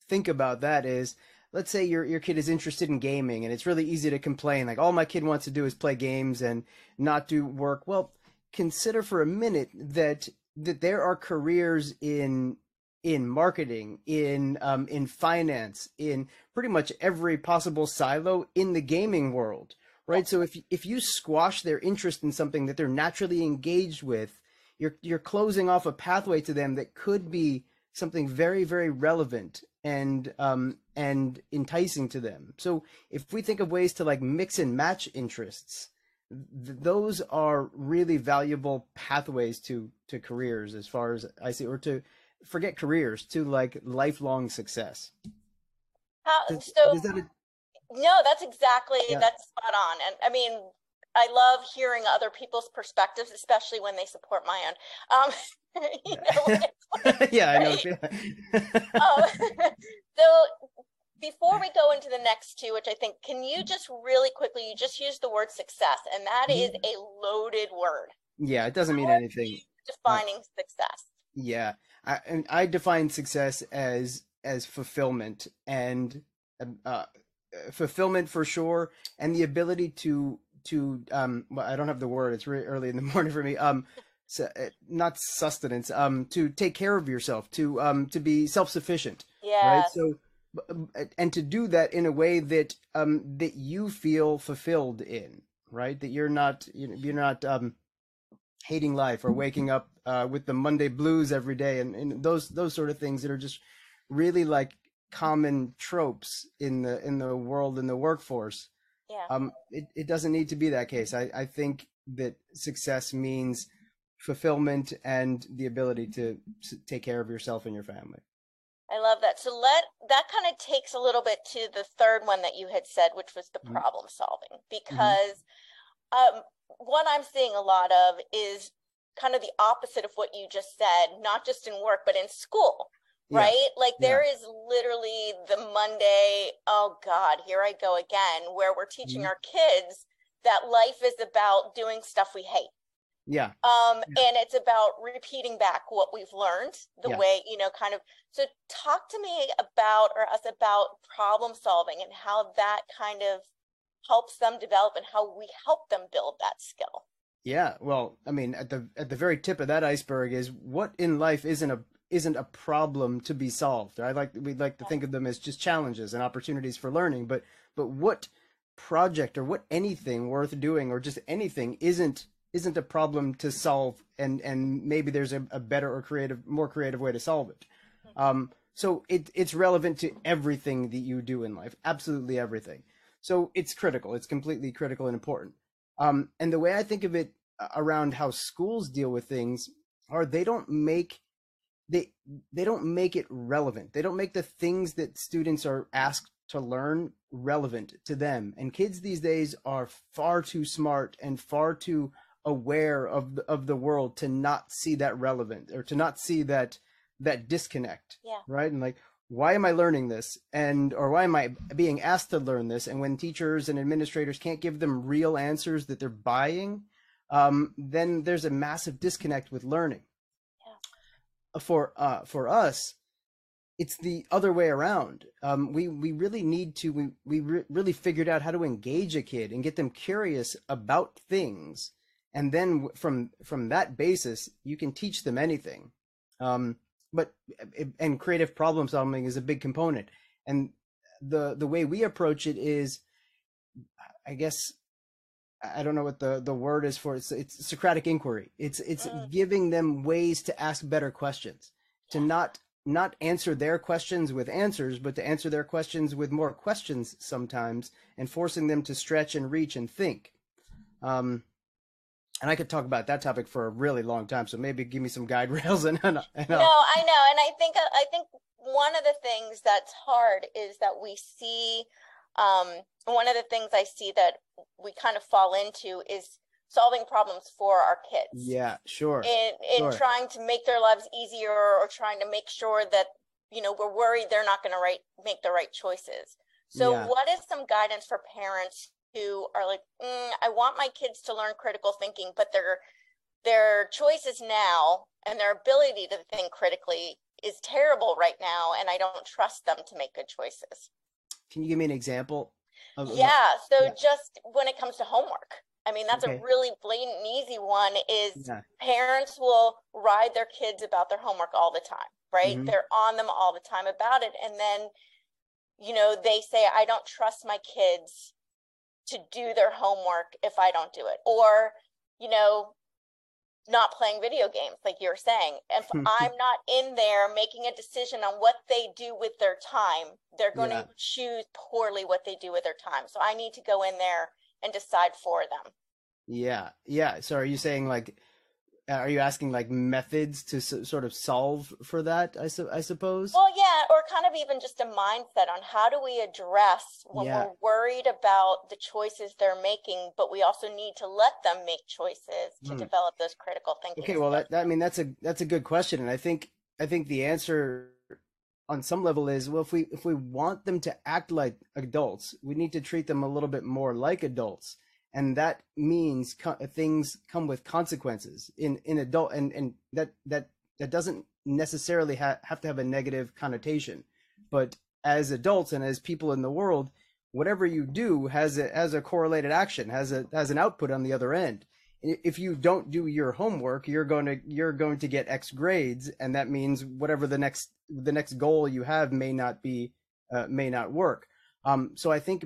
think 0.09 0.29
about 0.29 0.61
that 0.61 0.85
is 0.85 1.17
let's 1.55 1.71
say 1.71 1.85
your 1.85 2.05
your 2.05 2.21
kid 2.21 2.37
is 2.37 2.51
interested 2.51 2.91
in 2.91 2.99
gaming 2.99 3.45
and 3.45 3.55
it's 3.55 3.65
really 3.65 3.85
easy 3.85 4.11
to 4.11 4.19
complain 4.19 4.67
like 4.67 4.79
all 4.79 4.93
my 4.93 5.07
kid 5.07 5.25
wants 5.25 5.47
to 5.47 5.51
do 5.51 5.65
is 5.65 5.73
play 5.73 5.95
games 5.95 6.43
and 6.43 6.65
not 6.99 7.29
do 7.29 7.47
work. 7.47 7.85
Well 7.87 8.13
consider 8.53 9.03
for 9.03 9.23
a 9.23 9.27
minute 9.27 9.71
that 9.75 10.29
that 10.57 10.83
there 10.83 11.03
are 11.03 11.17
careers 11.17 11.95
in 12.03 12.59
in 13.03 13.27
marketing 13.29 14.01
in 14.05 14.59
um, 14.61 14.87
in 14.89 15.07
finance 15.07 15.89
in 15.97 16.29
pretty 16.53 16.69
much 16.69 16.93
every 17.01 17.39
possible 17.39 17.87
silo 17.87 18.47
in 18.55 18.75
the 18.75 18.83
gaming 18.83 19.33
world 19.33 19.77
right? 20.07 20.29
So 20.29 20.43
if 20.43 20.59
if 20.71 20.85
you 20.85 21.01
squash 21.01 21.63
their 21.63 21.79
interest 21.79 22.23
in 22.23 22.33
something 22.33 22.67
that 22.67 22.77
they're 22.77 22.89
naturally 22.89 23.43
engaged 23.43 24.03
with 24.03 24.39
you're 24.79 24.97
you're 25.03 25.19
closing 25.21 25.71
off 25.71 25.87
a 25.87 25.93
pathway 25.93 26.41
to 26.43 26.53
them 26.53 26.75
that 26.75 26.95
could 26.95 27.31
be 27.31 27.65
something 27.93 28.27
very 28.27 28.65
very 28.65 28.91
relevant 28.91 29.63
and 29.85 30.33
um 30.39 30.77
and 30.97 31.41
enticing 31.53 32.09
to 32.09 32.19
them 32.19 32.55
so 32.57 32.83
if 33.11 33.33
we 33.33 33.43
think 33.43 33.61
of 33.61 33.71
ways 33.71 33.93
to 33.93 34.05
like 34.05 34.23
mix 34.23 34.59
and 34.59 34.77
match 34.77 35.09
interests 35.15 35.91
th- 36.31 36.79
those 36.81 37.21
are 37.31 37.71
really 37.75 38.17
valuable 38.17 38.87
pathways 38.95 39.61
to 39.61 39.91
to 40.09 40.19
careers 40.19 40.75
as 40.75 40.89
far 40.89 41.13
as 41.13 41.27
i 41.43 41.51
see 41.51 41.67
or 41.67 41.79
to 41.79 42.03
forget 42.45 42.77
careers 42.77 43.25
to 43.25 43.45
like 43.45 43.77
lifelong 43.85 44.49
success 44.49 45.11
how 46.23 46.41
does, 46.49 46.73
so 46.75 46.99
that 46.99 47.19
a... 47.19 47.27
no 47.93 48.17
that's 48.25 48.43
exactly 48.43 49.01
yeah. 49.09 49.19
that's 49.19 49.45
spot 49.45 49.75
on 49.75 49.99
and 50.07 50.17
i 50.25 50.31
mean 50.31 50.59
I 51.17 51.29
love 51.33 51.67
hearing 51.75 52.03
other 52.09 52.31
people's 52.31 52.69
perspectives, 52.75 53.31
especially 53.31 53.81
when 53.81 53.97
they 53.97 54.05
support 54.05 54.43
my 54.47 54.61
own. 54.67 54.75
Um, 55.19 55.33
you 56.07 56.17
know, 56.17 57.27
yeah, 57.33 57.51
I 57.51 57.59
know. 57.59 57.71
um, 58.55 59.25
so 60.17 60.25
before 61.21 61.61
we 61.61 61.71
go 61.75 61.93
into 61.93 62.09
the 62.09 62.23
next 62.23 62.59
two, 62.59 62.73
which 62.73 62.87
I 62.89 62.95
think, 62.95 63.17
can 63.25 63.43
you 63.43 63.65
just 63.65 63.89
really 64.05 64.31
quickly, 64.37 64.69
you 64.69 64.75
just 64.77 65.01
use 65.01 65.19
the 65.19 65.31
word 65.31 65.51
success, 65.51 65.99
and 66.15 66.27
that 66.27 66.47
is 66.51 66.71
mm-hmm. 66.71 66.85
a 66.85 67.27
loaded 67.27 67.69
word. 67.73 68.09
Yeah, 68.39 68.67
it 68.67 68.75
doesn't 68.75 68.97
mean 68.97 69.11
anything. 69.11 69.59
Defining 69.87 70.37
uh, 70.37 70.61
success. 70.61 71.05
Yeah, 71.35 71.75
I, 72.05 72.21
and 72.27 72.47
I 72.49 72.67
define 72.67 73.09
success 73.09 73.63
as 73.73 74.23
as 74.45 74.67
fulfillment 74.67 75.47
and 75.67 76.23
um, 76.61 76.79
uh, 76.85 77.07
fulfillment 77.71 78.29
for 78.29 78.45
sure, 78.45 78.91
and 79.19 79.35
the 79.35 79.43
ability 79.43 79.91
to 79.91 80.39
to 80.65 81.05
um. 81.13 81.47
Well, 81.51 81.67
I 81.67 81.77
don't 81.77 81.89
have 81.89 82.01
the 82.01 82.09
word. 82.09 82.35
It's 82.35 82.47
really 82.47 82.65
early 82.65 82.89
in 82.89 82.97
the 82.97 83.03
morning 83.15 83.33
for 83.33 83.43
me. 83.43 83.57
Um, 83.57 83.87
so, 84.27 84.49
uh, 84.57 84.71
not 84.89 85.19
sustenance 85.19 85.91
um 85.91 86.25
to 86.27 86.49
take 86.49 86.75
care 86.75 86.97
of 86.97 87.09
yourself 87.09 87.51
to 87.53 87.81
um 87.81 88.07
to 88.07 88.21
be 88.21 88.47
self-sufficient 88.47 89.25
yeah 89.43 89.71
right 89.71 89.85
so 89.93 90.15
and 91.19 91.33
to 91.33 91.43
do 91.43 91.67
that 91.67 91.93
in 91.93 92.07
a 92.07 92.13
way 92.13 92.41
that 92.41 92.75
um 92.95 93.23
that 93.37 93.55
you 93.55 93.91
feel 93.91 94.39
fulfilled 94.39 95.01
in 95.03 95.43
right 95.71 96.01
that 96.01 96.09
you're 96.09 96.29
not 96.29 96.67
you're 96.75 97.13
not 97.13 97.45
um 97.45 97.75
hating 98.65 98.95
life 98.95 99.25
or 99.25 99.33
waking 99.33 99.69
up 99.69 99.91
uh 100.07 100.27
with 100.31 100.47
the 100.47 100.55
monday 100.55 100.89
blues 100.89 101.33
every 101.33 101.55
day 101.55 101.81
and, 101.81 101.95
and 101.95 102.23
those 102.23 102.49
those 102.49 102.73
sort 102.73 102.89
of 102.89 102.99
things 102.99 103.21
that 103.23 103.31
are 103.31 103.37
just 103.37 103.61
really 104.09 104.45
like 104.45 104.73
common 105.11 105.75
tropes 105.79 106.47
in 106.59 106.83
the 106.83 107.05
in 107.07 107.19
the 107.19 107.37
world 107.37 107.79
in 107.79 107.87
the 107.87 107.97
workforce 107.97 108.69
yeah 109.15 109.35
um 109.35 109.53
it, 109.71 109.87
it 109.95 110.07
doesn't 110.07 110.33
need 110.33 110.49
to 110.49 110.57
be 110.57 110.69
that 110.71 110.89
case 110.89 111.15
i 111.15 111.31
i 111.35 111.45
think 111.45 111.87
that 112.07 112.37
success 112.53 113.15
means 113.15 113.69
fulfillment 114.25 114.93
and 115.05 115.47
the 115.57 115.67
ability 115.67 116.07
to 116.07 116.39
take 116.87 117.03
care 117.03 117.21
of 117.21 117.29
yourself 117.29 117.67
and 117.67 117.75
your 117.75 117.85
family. 117.85 118.21
I 118.91 118.99
love 119.01 119.19
that. 119.23 119.39
So 119.39 119.57
let 119.59 119.85
that 120.09 120.25
kind 120.33 120.51
of 120.51 120.59
takes 120.59 120.95
a 120.95 120.99
little 120.99 121.23
bit 121.23 121.39
to 121.53 121.69
the 121.75 121.85
third 121.99 122.23
one 122.25 122.43
that 122.43 122.57
you 122.57 122.69
had 122.69 122.87
said, 122.87 123.11
which 123.15 123.35
was 123.35 123.51
the 123.53 123.59
mm-hmm. 123.61 123.73
problem 123.73 124.07
solving, 124.09 124.49
mm-hmm. 124.53 124.71
because 124.71 125.45
mm-hmm. 126.13 126.37
um, 126.37 126.43
what 126.79 127.07
I'm 127.09 127.23
seeing 127.23 127.55
a 127.55 127.61
lot 127.61 127.91
of 127.93 128.17
is 128.33 128.71
kind 129.21 129.35
of 129.35 129.41
the 129.41 129.53
opposite 129.59 130.05
of 130.05 130.13
what 130.17 130.31
you 130.35 130.47
just 130.51 130.77
said, 130.77 131.21
not 131.23 131.47
just 131.47 131.67
in 131.67 131.75
work, 131.85 132.01
but 132.05 132.17
in 132.17 132.29
school. 132.29 132.89
Yeah. 133.31 133.39
Right? 133.39 133.69
Like 133.77 133.95
there 134.01 134.25
yeah. 134.25 134.33
is 134.33 134.47
literally 134.69 135.33
the 135.49 135.57
Monday, 135.73 136.51
oh 136.67 136.97
God, 137.05 137.39
here 137.47 137.63
I 137.63 137.75
go 137.81 137.97
again, 137.97 138.55
where 138.55 138.73
we're 138.77 138.87
teaching 138.87 139.23
mm-hmm. 139.23 139.29
our 139.29 139.39
kids 139.43 140.07
that 140.45 140.69
life 140.71 141.03
is 141.05 141.15
about 141.21 141.75
doing 141.75 142.01
stuff 142.03 142.33
we 142.35 142.43
hate 142.43 142.69
yeah. 143.27 143.53
Um, 143.65 144.03
yeah. 144.17 144.29
and 144.29 144.37
it's 144.37 144.55
about 144.55 144.93
repeating 145.03 145.57
back 145.59 145.83
what 145.91 146.09
we've 146.13 146.33
learned, 146.33 146.75
the 147.03 147.11
yeah. 147.11 147.19
way, 147.19 147.41
you 147.49 147.57
know, 147.57 147.71
kind 147.79 147.95
of 147.95 148.01
so 148.33 148.45
talk 148.69 149.09
to 149.11 149.21
me 149.21 149.49
about 149.59 150.11
or 150.17 150.29
us 150.33 150.41
about 150.49 150.87
problem 151.15 151.53
solving 151.55 151.97
and 152.03 152.13
how 152.13 152.53
that 152.57 152.83
kind 152.97 153.23
of 153.23 153.41
helps 154.09 154.39
them 154.39 154.59
develop 154.61 154.95
and 154.97 155.07
how 155.13 155.37
we 155.37 155.49
help 155.65 155.89
them 155.89 156.03
build 156.13 156.35
that 156.41 156.61
skill. 156.61 157.05
Yeah, 157.45 157.75
well, 157.81 158.19
I 158.27 158.31
mean, 158.31 158.55
at 158.55 158.71
the 158.71 158.89
at 158.97 159.09
the 159.09 159.17
very 159.17 159.39
tip 159.39 159.61
of 159.61 159.69
that 159.69 159.85
iceberg 159.85 160.33
is 160.33 160.51
what 160.51 160.93
in 160.99 161.19
life 161.19 161.45
isn't 161.45 161.71
a 161.71 161.81
isn't 162.11 162.37
a 162.37 162.45
problem 162.45 163.21
to 163.23 163.35
be 163.35 163.51
solved. 163.51 163.99
I 164.01 164.13
like 164.13 164.33
we'd 164.35 164.61
like 164.61 164.79
to 164.79 164.85
think 164.85 165.03
of 165.03 165.11
them 165.11 165.27
as 165.27 165.39
just 165.39 165.61
challenges 165.61 166.15
and 166.15 166.23
opportunities 166.23 166.77
for 166.77 166.91
learning, 166.91 167.27
but 167.27 167.43
but 167.77 167.89
what 167.89 168.29
project 168.77 169.39
or 169.39 169.45
what 169.45 169.65
anything 169.71 170.29
worth 170.29 170.59
doing 170.61 170.91
or 170.91 171.01
just 171.01 171.19
anything 171.29 171.77
isn't 171.81 172.27
isn't 172.53 172.77
a 172.77 172.83
problem 172.83 173.35
to 173.37 173.51
solve 173.51 174.03
and 174.19 174.41
and 174.43 174.85
maybe 174.85 175.11
there's 175.11 175.33
a, 175.33 175.47
a 175.51 175.61
better 175.61 175.93
or 175.93 176.03
creative 176.03 176.47
more 176.47 176.69
creative 176.69 177.01
way 177.01 177.13
to 177.13 177.21
solve 177.21 177.51
it. 177.51 177.65
Um, 178.17 178.51
so 178.75 179.05
it 179.09 179.31
it's 179.35 179.55
relevant 179.55 179.99
to 180.01 180.17
everything 180.25 180.91
that 180.91 180.99
you 180.99 181.23
do 181.23 181.45
in 181.45 181.55
life 181.55 181.75
absolutely 181.85 182.39
everything. 182.39 182.83
So 183.21 183.51
it's 183.55 183.75
critical. 183.75 184.15
It's 184.15 184.27
completely 184.27 184.71
critical 184.71 185.07
and 185.07 185.15
important. 185.15 185.55
Um, 185.99 186.31
and 186.41 186.53
the 186.53 186.59
way 186.59 186.75
i 186.75 186.83
think 186.83 187.05
of 187.05 187.15
it 187.15 187.33
uh, 187.59 187.69
around 187.77 188.15
how 188.15 188.31
schools 188.31 188.89
deal 188.89 189.11
with 189.11 189.25
things 189.25 189.71
are 190.11 190.27
they 190.27 190.45
don't 190.45 190.69
make 190.69 191.21
they 191.89 192.11
they 192.53 192.65
don't 192.65 192.85
make 192.85 193.17
it 193.17 193.27
relevant 193.29 193.93
they 193.93 194.03
don't 194.03 194.17
make 194.17 194.33
the 194.33 194.43
things 194.43 194.95
that 194.95 195.19
students 195.19 195.67
are 195.67 195.89
asked 195.93 196.31
to 196.49 196.61
learn 196.61 197.13
relevant 197.31 197.95
to 198.05 198.15
them 198.15 198.55
and 198.57 198.73
kids 198.73 199.01
these 199.01 199.21
days 199.21 199.55
are 199.65 199.89
far 200.13 200.43
too 200.43 200.65
smart 200.65 201.17
and 201.23 201.41
far 201.41 201.75
too 201.75 202.13
aware 202.45 203.07
of 203.07 203.37
the, 203.37 203.43
of 203.43 203.67
the 203.67 203.77
world 203.77 204.17
to 204.19 204.29
not 204.29 204.71
see 204.71 204.95
that 204.95 205.19
relevant 205.19 205.71
or 205.73 205.83
to 205.83 205.97
not 205.97 206.19
see 206.19 206.43
that 206.43 206.79
that 207.21 207.49
disconnect. 207.49 208.19
Yeah. 208.25 208.41
Right. 208.47 208.71
And 208.71 208.81
like, 208.81 208.97
why 209.29 209.55
am 209.55 209.65
I 209.65 209.73
learning 209.73 210.09
this? 210.09 210.39
And, 210.53 210.93
or 210.93 211.11
why 211.11 211.25
am 211.25 211.35
I 211.35 211.55
being 211.75 212.01
asked 212.01 212.31
to 212.31 212.39
learn 212.39 212.69
this? 212.69 212.87
And 212.87 213.01
when 213.01 213.17
teachers 213.17 213.69
and 213.69 213.79
administrators 213.79 214.39
can't 214.39 214.61
give 214.61 214.79
them 214.79 215.07
real 215.07 215.37
answers 215.39 215.87
that 215.87 215.99
they're 215.99 216.09
buying, 216.09 216.85
um, 217.31 217.75
then 217.79 218.25
there's 218.25 218.45
a 218.45 218.51
massive 218.51 219.01
disconnect 219.01 219.51
with 219.51 219.65
learning. 219.65 220.03
Yeah. 221.55 221.61
For, 221.61 221.93
uh, 221.97 222.25
for 222.25 222.49
us, 222.49 222.95
it's 223.79 223.97
the 223.97 224.27
other 224.31 224.53
way 224.53 224.69
around. 224.69 225.27
Um, 225.43 225.73
we 225.73 225.89
we 225.89 226.13
really 226.13 226.43
need 226.43 226.77
to 226.77 226.93
we 226.93 227.09
we 227.25 227.41
re- 227.41 227.65
really 227.69 227.93
figured 227.93 228.29
out 228.29 228.43
how 228.43 228.53
to 228.53 228.65
engage 228.65 229.17
a 229.17 229.23
kid 229.23 229.53
and 229.53 229.65
get 229.65 229.77
them 229.77 229.91
curious 229.91 230.57
about 230.69 231.19
things, 231.29 231.91
and 232.35 232.53
then 232.53 232.89
from 232.95 233.31
from 233.43 233.69
that 233.71 233.97
basis, 233.97 234.49
you 234.65 234.77
can 234.77 234.93
teach 234.93 235.25
them 235.25 235.39
anything. 235.39 235.91
Um, 236.41 236.77
but 237.13 237.35
and 237.99 238.21
creative 238.21 238.55
problem 238.55 238.89
solving 238.89 239.25
is 239.25 239.37
a 239.37 239.43
big 239.43 239.61
component, 239.61 240.09
and 240.47 240.71
the 241.21 241.55
the 241.57 241.67
way 241.67 241.85
we 241.85 242.05
approach 242.05 242.47
it 242.47 242.59
is, 242.59 243.01
I 244.27 244.35
guess. 244.35 244.73
I 245.77 245.83
don't 245.83 245.95
know 245.95 246.05
what 246.05 246.19
the, 246.21 246.41
the 246.41 246.55
word 246.55 246.85
is 246.85 246.97
for 246.99 247.15
it. 247.15 247.19
It's, 247.19 247.33
it's 247.33 247.67
Socratic 247.67 248.07
inquiry. 248.07 248.51
It's 248.59 248.81
it's 248.81 249.07
Mm. 249.07 249.31
giving 249.31 249.71
them 249.71 250.03
ways 250.03 250.43
to 250.45 250.61
ask 250.61 250.89
better 250.89 251.11
questions, 251.11 251.73
to 252.11 252.21
not 252.21 252.59
not 252.87 253.17
answer 253.21 253.55
their 253.55 253.79
questions 253.79 254.33
with 254.33 254.49
answers, 254.49 254.99
but 254.99 255.15
to 255.17 255.27
answer 255.27 255.49
their 255.49 255.65
questions 255.65 256.15
with 256.15 256.31
more 256.31 256.53
questions 256.53 257.17
sometimes, 257.19 257.91
and 258.19 258.29
forcing 258.29 258.67
them 258.67 258.83
to 258.83 258.95
stretch 258.95 259.35
and 259.35 259.51
reach 259.51 259.75
and 259.77 259.91
think. 259.91 260.33
Um, 261.03 261.45
and 262.43 262.51
I 262.51 262.57
could 262.57 262.69
talk 262.69 262.85
about 262.85 263.07
that 263.07 263.23
topic 263.23 263.49
for 263.49 263.65
a 263.67 263.71
really 263.71 264.03
long 264.03 264.27
time, 264.27 264.47
so 264.47 264.59
maybe 264.59 264.85
give 264.85 265.01
me 265.01 265.09
some 265.09 265.25
guide 265.27 265.51
rails 265.59 265.85
and, 265.87 265.99
and, 266.03 266.19
and 266.35 266.49
No, 266.49 266.57
I 266.59 267.03
know, 267.03 267.23
and 267.31 267.39
I 267.41 267.51
think 267.59 267.77
I 267.77 268.05
think 268.11 268.27
one 268.59 268.95
of 268.97 269.05
the 269.05 269.15
things 269.23 269.63
that's 269.63 269.93
hard 269.93 270.47
is 270.55 270.77
that 270.79 271.01
we 271.03 271.17
see. 271.17 271.85
Um, 272.37 272.83
one 273.07 273.29
of 273.29 273.35
the 273.35 273.45
things 273.49 273.71
I 273.73 273.85
see 273.85 274.13
that 274.17 274.35
we 274.83 274.93
kind 275.01 275.17
of 275.17 275.23
fall 275.25 275.55
into 275.55 276.03
is 276.09 276.39
solving 276.69 277.05
problems 277.07 277.53
for 277.57 277.79
our 277.79 277.99
kids. 278.11 278.33
yeah, 278.33 278.79
sure, 278.87 279.23
in 279.23 279.53
in 279.79 279.79
Sure. 279.79 279.91
trying 279.91 280.29
to 280.29 280.41
make 280.47 280.65
their 280.67 280.81
lives 280.81 281.09
easier 281.15 281.51
or 281.53 281.89
trying 281.91 282.21
to 282.21 282.31
make 282.31 282.49
sure 282.49 282.85
that 282.91 283.07
you 283.51 283.63
know 283.63 283.73
we're 283.79 283.95
worried 283.95 284.27
they're 284.31 284.45
not 284.45 284.63
going 284.63 284.75
to 284.75 284.81
right 284.81 285.01
make 285.25 285.41
the 285.43 285.51
right 285.51 285.73
choices 285.73 286.37
so 286.69 286.91
Yeah. 286.91 287.07
what 287.07 287.29
is 287.29 287.41
some 287.49 287.65
guidance 287.67 288.07
for 288.07 288.21
parents 288.35 288.91
who 289.15 289.49
are 289.55 289.67
like 289.67 289.81
mm, 290.03 290.31
i 290.43 290.49
want 290.49 290.77
my 290.77 290.89
kids 290.89 291.21
to 291.23 291.35
learn 291.35 291.55
critical 291.59 291.93
thinking 291.93 292.33
but 292.37 292.53
their 292.53 292.81
their 293.45 293.89
choices 293.89 294.41
now 294.41 295.05
and 295.27 295.39
their 295.39 295.53
ability 295.53 296.07
to 296.09 296.19
think 296.33 296.51
critically 296.53 297.17
is 297.43 297.61
terrible 297.63 298.17
right 298.19 298.37
now 298.41 298.73
and 298.79 298.89
i 298.91 298.97
don't 298.99 299.27
trust 299.27 299.67
them 299.67 299.79
to 299.87 299.97
make 299.97 300.15
good 300.15 300.29
choices 300.29 300.91
can 301.51 301.63
you 301.63 301.69
give 301.69 301.79
me 301.79 301.85
an 301.85 301.91
example? 301.91 302.53
Of, 302.97 303.11
yeah 303.13 303.51
so 303.71 303.85
yeah. 303.85 303.93
just 304.01 304.41
when 304.53 304.69
it 304.69 304.79
comes 304.79 304.97
to 304.97 305.05
homework 305.05 305.55
i 305.87 305.93
mean 305.93 306.07
that's 306.07 306.25
Okay. 306.25 306.39
a 306.39 306.43
really 306.43 306.71
blatant 306.83 307.17
and 307.19 307.27
easy 307.27 307.59
one 307.59 307.93
is 308.11 308.33
yeah, 308.47 308.63
parents 308.81 309.39
will 309.39 309.77
ride 309.95 310.31
their 310.35 310.47
kids 310.59 310.83
about 310.83 311.09
their 311.09 311.19
homework 311.19 311.51
all 311.55 311.73
the 311.73 311.81
time, 311.89 312.11
right? 312.33 312.57
Mhm. 312.57 312.67
They're 312.67 312.85
on 312.93 313.17
them 313.17 313.29
all 313.31 313.55
the 313.55 313.61
time 313.61 313.87
about 313.87 314.23
it. 314.23 314.33
And 314.45 314.59
then, 314.59 314.89
you 315.79 315.95
know, 315.95 316.17
they 316.23 316.41
say, 316.41 316.67
I 316.75 316.85
don't 316.85 317.07
trust 317.07 317.45
my 317.47 317.59
kids 317.75 318.35
to 319.09 319.19
do 319.33 319.55
their 319.55 319.71
homework 319.73 320.35
if 320.43 320.55
I 320.59 320.71
don't 320.71 320.93
do 320.93 321.07
it. 321.09 321.19
Or, 321.27 321.73
you 322.21 322.29
know, 322.31 322.75
not 323.69 323.93
playing 323.93 324.21
video 324.21 324.49
games, 324.49 324.77
like 324.85 324.97
you're 325.01 325.17
saying. 325.17 325.59
If 325.71 325.87
I'm 326.07 326.37
not 326.37 326.61
in 326.69 326.95
there 326.95 327.33
making 327.35 327.65
a 327.67 327.75
decision 327.77 328.21
on 328.21 328.35
what 328.41 328.57
they 328.69 328.89
do 328.97 329.17
with 329.19 329.39
their 329.39 329.57
time, 329.57 330.19
they're 330.39 330.55
going 330.55 330.71
Yeah. 330.71 330.83
to 330.83 330.87
choose 330.97 331.45
poorly 331.55 332.05
what 332.05 332.25
they 332.25 332.37
do 332.37 332.53
with 332.53 332.65
their 332.65 332.75
time. 332.75 333.05
So 333.09 333.21
I 333.23 333.35
need 333.35 333.53
to 333.55 333.63
go 333.63 333.83
in 333.83 333.99
there 333.99 334.31
and 334.63 334.73
decide 334.73 335.15
for 335.17 335.43
them. 335.43 335.73
yeah, 336.27 336.71
yeah. 336.87 337.21
So 337.21 337.37
are 337.37 337.45
you 337.45 337.57
saying 337.57 337.87
like, 337.89 338.17
are 338.89 339.09
you 339.09 339.19
asking 339.19 339.51
like 339.53 339.71
methods 339.71 340.43
to 340.45 340.59
s- 340.59 340.89
sort 340.89 341.05
of 341.05 341.15
solve 341.15 341.75
for 341.83 342.03
that? 342.03 342.37
I 342.39 342.49
su- 342.49 342.69
I 342.71 342.81
suppose. 342.81 343.33
Well, 343.35 343.55
yeah, 343.55 343.83
or 343.91 344.03
kind 344.09 344.25
of 344.25 344.35
even 344.35 344.61
just 344.61 344.81
a 344.81 344.87
mindset 344.87 345.51
on 345.51 345.61
how 345.63 345.91
do 345.91 346.01
we 346.03 346.21
address 346.23 347.05
when 347.07 347.27
Yeah. 347.27 347.35
we're 347.35 347.53
worried 347.61 348.07
about 348.07 348.71
the 348.71 348.77
choices 348.77 349.35
they're 349.35 349.61
making, 349.61 350.13
but 350.17 350.31
we 350.31 350.43
also 350.43 350.75
need 350.75 350.95
to 350.97 351.07
let 351.07 351.43
them 351.43 351.67
make 351.67 351.87
choices 351.87 352.61
to 352.65 352.75
Hmm. 352.75 352.79
develop 352.79 353.19
those 353.19 353.35
critical 353.35 353.75
thinking. 353.83 354.05
Okay, 354.05 354.17
well, 354.17 354.31
that, 354.33 354.51
that 354.51 354.63
I 354.63 354.65
mean 354.65 354.79
that's 354.79 354.99
a 354.99 355.13
that's 355.23 355.41
a 355.41 355.45
good 355.47 355.65
question, 355.65 356.01
and 356.01 356.11
I 356.11 356.17
think 356.17 356.51
I 356.81 356.87
think 356.87 357.07
the 357.07 357.25
answer 357.25 357.91
on 358.69 358.83
some 358.83 359.05
level 359.05 359.29
is 359.29 359.49
well, 359.51 359.63
if 359.63 359.73
we 359.73 359.83
if 359.93 360.05
we 360.05 360.15
want 360.15 360.65
them 360.65 360.81
to 360.81 361.09
act 361.09 361.31
like 361.31 361.57
adults, 361.77 362.35
we 362.43 362.55
need 362.55 362.73
to 362.73 362.81
treat 362.81 363.07
them 363.07 363.23
a 363.23 363.29
little 363.29 363.49
bit 363.49 363.65
more 363.65 363.95
like 363.95 364.23
adults, 364.25 364.77
and 365.15 365.37
that 365.37 365.63
means 365.77 366.35
co- 366.35 366.59
things 366.75 367.17
come 367.29 367.47
with 367.47 367.65
consequences 367.65 368.51
in 368.59 368.81
in 368.85 368.99
adult, 368.99 369.33
and 369.33 369.53
and 369.53 369.75
that 369.93 370.11
that 370.27 370.49
that 370.79 370.91
doesn't 370.91 371.25
necessarily 371.47 372.17
ha- 372.17 372.39
have 372.43 372.61
to 372.61 372.69
have 372.69 372.79
a 372.79 372.85
negative 372.85 373.35
connotation, 373.35 374.05
but 374.51 374.77
as 375.05 375.31
adults 375.31 375.73
and 375.73 375.85
as 375.85 375.99
people 376.01 376.33
in 376.33 376.43
the 376.43 376.51
world, 376.51 376.91
whatever 377.33 377.65
you 377.65 377.87
do 377.87 378.27
has 378.27 378.59
a 378.59 378.69
has 378.75 378.93
a 378.93 379.01
correlated 379.01 379.53
action, 379.53 379.89
has 379.89 380.11
a 380.11 380.27
has 380.33 380.51
an 380.51 380.59
output 380.59 380.91
on 380.91 381.05
the 381.05 381.13
other 381.13 381.33
end. 381.33 381.65
If 382.03 382.39
you 382.39 382.55
don't 382.55 382.91
do 382.91 383.07
your 383.07 383.33
homework 383.33 383.89
you're 383.89 384.05
going 384.05 384.27
to 384.27 384.41
you're 384.47 384.73
going 384.73 384.99
to 384.99 385.09
get 385.09 385.29
x 385.29 385.51
grades 385.51 386.11
and 386.21 386.35
that 386.35 386.51
means 386.51 386.85
whatever 386.85 387.27
the 387.27 387.39
next 387.39 387.71
the 387.89 388.13
next 388.13 388.35
goal 388.35 388.69
you 388.69 388.83
have 388.83 389.11
may 389.11 389.33
not 389.33 389.63
be 389.63 389.93
uh, 390.35 390.47
may 390.49 390.69
not 390.69 390.93
work. 390.93 391.27
Um 391.65 391.93
so 391.95 392.11
i 392.13 392.19
think 392.21 392.45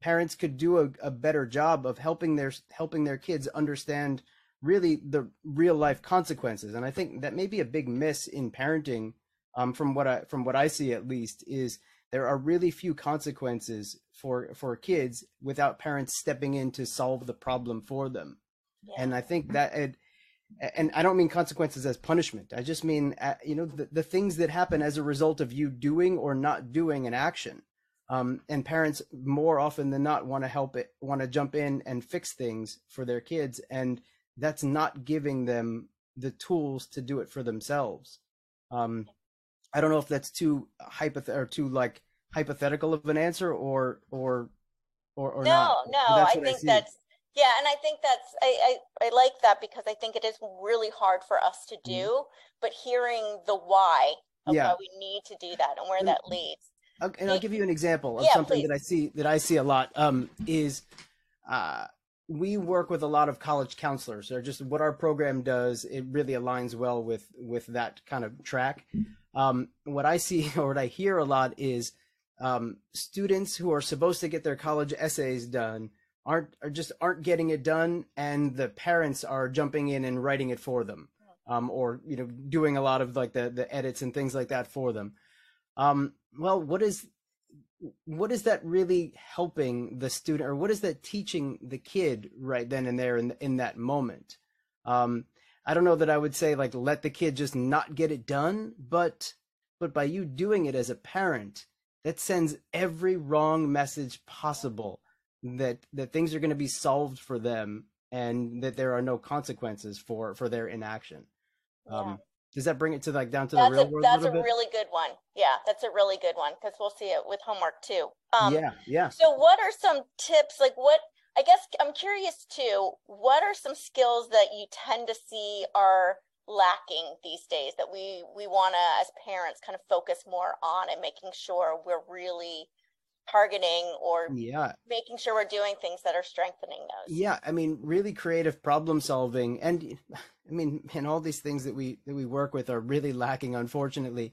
parents 0.00 0.34
could 0.34 0.56
do 0.56 0.78
a, 0.78 0.90
a 1.02 1.10
better 1.10 1.46
job 1.46 1.86
of 1.86 1.98
helping 1.98 2.36
their 2.36 2.52
helping 2.70 3.04
their 3.04 3.18
kids 3.18 3.46
understand 3.48 4.22
really 4.62 4.96
the 4.96 5.28
real 5.44 5.74
life 5.74 6.02
consequences 6.02 6.74
and 6.74 6.84
i 6.84 6.90
think 6.90 7.22
that 7.22 7.34
may 7.34 7.46
be 7.46 7.60
a 7.60 7.64
big 7.64 7.88
miss 7.88 8.26
in 8.26 8.50
parenting 8.50 9.12
um 9.54 9.72
from 9.72 9.94
what 9.94 10.06
i 10.06 10.20
from 10.22 10.44
what 10.44 10.56
i 10.56 10.66
see 10.66 10.92
at 10.92 11.06
least 11.08 11.44
is 11.46 11.78
there 12.10 12.26
are 12.26 12.38
really 12.38 12.70
few 12.70 12.94
consequences 12.94 14.00
for 14.12 14.50
for 14.54 14.74
kids 14.76 15.24
without 15.42 15.78
parents 15.78 16.16
stepping 16.16 16.54
in 16.54 16.70
to 16.72 16.84
solve 16.86 17.26
the 17.26 17.34
problem 17.34 17.82
for 17.82 18.08
them 18.08 18.38
Yeah. 18.86 19.02
and 19.02 19.14
I 19.14 19.20
think 19.20 19.52
that 19.52 19.74
it, 19.74 19.96
and 20.74 20.90
I 20.94 21.02
don't 21.02 21.16
mean 21.16 21.28
consequences 21.28 21.84
as 21.86 21.96
punishment. 21.96 22.52
I 22.56 22.62
just 22.62 22.82
mean 22.84 23.14
uh, 23.20 23.34
you 23.44 23.54
know 23.54 23.66
the, 23.66 23.88
the 23.92 24.02
things 24.02 24.36
that 24.38 24.50
happen 24.50 24.82
as 24.82 24.96
a 24.96 25.02
result 25.02 25.40
of 25.40 25.52
you 25.52 25.68
doing 25.70 26.16
or 26.18 26.34
not 26.34 26.72
doing 26.72 27.06
an 27.06 27.14
action. 27.14 27.62
Um, 28.10 28.40
and 28.48 28.64
parents 28.64 29.02
more 29.12 29.60
often 29.60 29.90
than 29.90 30.02
not 30.02 30.24
want 30.26 30.42
to 30.44 30.48
help 30.48 30.76
it, 30.76 30.94
want 31.02 31.20
to 31.20 31.26
jump 31.26 31.54
in 31.54 31.82
and 31.84 32.02
fix 32.02 32.32
things 32.32 32.78
for 32.88 33.04
their 33.04 33.20
kids, 33.20 33.60
and 33.70 34.00
that's 34.38 34.62
not 34.62 35.04
giving 35.04 35.44
them 35.44 35.88
the 36.16 36.30
tools 36.32 36.86
to 36.86 37.02
do 37.02 37.20
it 37.20 37.28
for 37.28 37.42
themselves. 37.42 38.20
Um, 38.70 39.06
I 39.74 39.80
don't 39.82 39.90
know 39.90 39.98
if 39.98 40.08
that's 40.08 40.30
too 40.30 40.68
hypoth 40.82 41.28
or 41.28 41.44
too 41.46 41.68
like 41.68 42.00
hypothetical 42.34 42.94
of 42.94 43.04
an 43.06 43.18
answer 43.18 43.52
or 43.52 44.00
or 44.10 44.48
or, 45.16 45.32
or 45.32 45.44
no, 45.44 45.50
not. 45.50 45.76
no, 45.90 46.24
I 46.24 46.34
think 46.42 46.58
see. 46.58 46.66
that's 46.66 46.96
yeah, 47.36 47.50
and 47.58 47.66
I 47.68 47.74
think 47.82 48.00
that's 48.02 48.34
I, 48.42 48.78
I 49.02 49.06
I 49.06 49.10
like 49.14 49.32
that 49.42 49.60
because 49.60 49.84
I 49.86 49.94
think 49.94 50.16
it 50.16 50.24
is 50.24 50.36
really 50.62 50.90
hard 50.96 51.20
for 51.28 51.38
us 51.44 51.66
to 51.68 51.76
do, 51.84 52.24
but 52.62 52.72
hearing 52.72 53.40
the 53.46 53.56
why 53.56 54.14
of 54.46 54.54
Mm-hmm. 54.54 54.56
Yeah. 54.56 54.68
why 54.68 54.76
we 54.80 54.88
need 54.98 55.20
to 55.26 55.36
do 55.40 55.54
that 55.58 55.76
and 55.78 55.88
where 55.90 55.98
And- 55.98 56.08
that 56.08 56.22
leads. 56.26 56.72
And 57.00 57.30
I'll 57.30 57.38
give 57.38 57.52
you 57.52 57.62
an 57.62 57.70
example 57.70 58.18
of 58.18 58.24
Yeah, 58.24 58.34
something 58.34 58.60
please. 58.60 58.68
that 58.68 58.74
I 58.74 58.78
see 58.78 59.12
that 59.14 59.26
I 59.26 59.38
see 59.38 59.56
a 59.56 59.62
lot. 59.62 59.90
Um, 59.94 60.30
is 60.46 60.82
uh, 61.48 61.86
we 62.28 62.56
work 62.56 62.90
with 62.90 63.02
a 63.02 63.06
lot 63.06 63.28
of 63.28 63.38
college 63.38 63.76
counselors. 63.76 64.30
Or 64.30 64.42
just 64.42 64.60
what 64.60 64.80
our 64.80 64.92
program 64.92 65.42
does, 65.42 65.84
it 65.84 66.04
really 66.10 66.34
aligns 66.34 66.74
well 66.74 67.02
with 67.02 67.26
with 67.38 67.66
that 67.68 68.00
kind 68.06 68.24
of 68.24 68.42
track. 68.42 68.86
Um, 69.34 69.68
what 69.84 70.06
I 70.06 70.16
see 70.16 70.50
or 70.56 70.68
what 70.68 70.78
I 70.78 70.86
hear 70.86 71.18
a 71.18 71.24
lot 71.24 71.54
is 71.56 71.92
um, 72.40 72.76
students 72.92 73.56
who 73.56 73.72
are 73.72 73.80
supposed 73.80 74.20
to 74.20 74.28
get 74.28 74.44
their 74.44 74.56
college 74.56 74.94
essays 74.96 75.46
done 75.46 75.90
aren't 76.24 76.54
are 76.62 76.70
just 76.70 76.92
aren't 77.00 77.22
getting 77.22 77.50
it 77.50 77.62
done, 77.62 78.04
and 78.16 78.54
the 78.54 78.68
parents 78.68 79.24
are 79.24 79.48
jumping 79.48 79.88
in 79.88 80.04
and 80.04 80.22
writing 80.22 80.50
it 80.50 80.60
for 80.60 80.84
them, 80.84 81.08
um, 81.46 81.70
or 81.70 82.00
you 82.06 82.16
know 82.16 82.26
doing 82.26 82.76
a 82.76 82.82
lot 82.82 83.00
of 83.00 83.16
like 83.16 83.32
the 83.32 83.50
the 83.50 83.74
edits 83.74 84.02
and 84.02 84.12
things 84.12 84.34
like 84.34 84.48
that 84.48 84.66
for 84.66 84.92
them. 84.92 85.14
Um, 85.76 86.12
well, 86.36 86.60
what 86.60 86.82
is 86.82 87.06
what 88.06 88.32
is 88.32 88.42
that 88.42 88.64
really 88.64 89.14
helping 89.16 89.98
the 90.00 90.10
student, 90.10 90.48
or 90.48 90.54
what 90.56 90.70
is 90.70 90.80
that 90.80 91.02
teaching 91.02 91.58
the 91.62 91.78
kid 91.78 92.30
right 92.38 92.68
then 92.68 92.86
and 92.86 92.98
there 92.98 93.16
in 93.16 93.34
in 93.40 93.56
that 93.58 93.76
moment? 93.76 94.38
Um, 94.84 95.26
I 95.64 95.74
don't 95.74 95.84
know 95.84 95.96
that 95.96 96.10
I 96.10 96.18
would 96.18 96.34
say 96.34 96.54
like 96.54 96.74
let 96.74 97.02
the 97.02 97.10
kid 97.10 97.36
just 97.36 97.54
not 97.54 97.94
get 97.94 98.10
it 98.10 98.26
done, 98.26 98.74
but 98.78 99.34
but 99.78 99.94
by 99.94 100.04
you 100.04 100.24
doing 100.24 100.66
it 100.66 100.74
as 100.74 100.90
a 100.90 100.94
parent, 100.94 101.66
that 102.04 102.18
sends 102.18 102.56
every 102.72 103.16
wrong 103.16 103.70
message 103.70 104.24
possible 104.26 105.00
that 105.42 105.78
that 105.92 106.12
things 106.12 106.34
are 106.34 106.40
going 106.40 106.50
to 106.50 106.56
be 106.56 106.68
solved 106.68 107.18
for 107.18 107.38
them 107.38 107.84
and 108.10 108.62
that 108.62 108.76
there 108.76 108.94
are 108.94 109.02
no 109.02 109.18
consequences 109.18 109.98
for 109.98 110.34
for 110.34 110.48
their 110.48 110.66
inaction. 110.66 111.24
Yeah. 111.86 111.98
Um, 111.98 112.18
does 112.54 112.64
that 112.64 112.78
bring 112.78 112.92
it 112.92 113.02
to 113.02 113.12
like 113.12 113.30
down 113.30 113.48
to 113.48 113.56
That's 113.56 113.68
the 113.70 113.76
real 113.76 113.86
a 113.86 113.90
world 113.90 114.04
that's 114.04 114.24
a 114.24 114.28
a 114.28 114.32
really 114.32 114.66
good 114.72 114.86
one. 114.90 115.10
Yeah, 115.36 115.56
that's 115.66 115.84
a 115.84 115.90
really 115.94 116.16
good 116.20 116.34
one 116.34 116.52
because 116.60 116.76
we'll 116.80 116.90
see 116.90 117.06
it 117.06 117.22
with 117.26 117.40
homework 117.44 117.82
too. 117.82 118.08
Um, 118.38 118.54
yeah, 118.54 118.72
yeah. 118.86 119.08
So, 119.10 119.32
what 119.34 119.58
are 119.60 119.72
some 119.72 120.02
tips? 120.18 120.56
Like, 120.60 120.74
what 120.76 121.00
I 121.36 121.42
guess 121.42 121.60
I'm 121.80 121.92
curious 121.92 122.46
too. 122.50 122.92
What 123.06 123.42
are 123.42 123.54
some 123.54 123.74
skills 123.74 124.30
that 124.30 124.48
you 124.52 124.66
tend 124.72 125.08
to 125.08 125.14
see 125.14 125.66
are 125.74 126.16
lacking 126.48 127.16
these 127.22 127.44
days 127.46 127.74
that 127.76 127.92
we 127.92 128.24
we 128.34 128.46
want 128.46 128.74
to, 128.74 129.00
as 129.00 129.10
parents, 129.24 129.60
kind 129.64 129.76
of 129.76 129.82
focus 129.88 130.24
more 130.26 130.54
on 130.62 130.88
and 130.90 131.00
making 131.00 131.30
sure 131.34 131.80
we're 131.84 132.02
really 132.08 132.66
targeting 133.30 133.84
or 134.02 134.28
Yeah, 134.34 134.72
making 134.88 135.18
sure 135.18 135.34
we're 135.34 135.44
doing 135.44 135.74
things 135.80 136.00
that 136.04 136.14
are 136.14 136.22
strengthening 136.22 136.80
those. 136.80 137.16
yeah. 137.16 137.38
I 137.44 137.52
mean, 137.52 137.78
really 137.82 138.12
creative 138.12 138.62
problem 138.62 139.00
solving, 139.00 139.60
and 139.60 139.98
I 140.14 140.52
mean, 140.52 140.88
and 140.94 141.06
all 141.06 141.20
these 141.20 141.40
things 141.40 141.64
that 141.64 141.74
we 141.74 141.98
that 142.06 142.14
we 142.14 142.24
work 142.24 142.54
with 142.54 142.70
are 142.70 142.80
really 142.80 143.12
lacking, 143.12 143.54
unfortunately. 143.54 144.32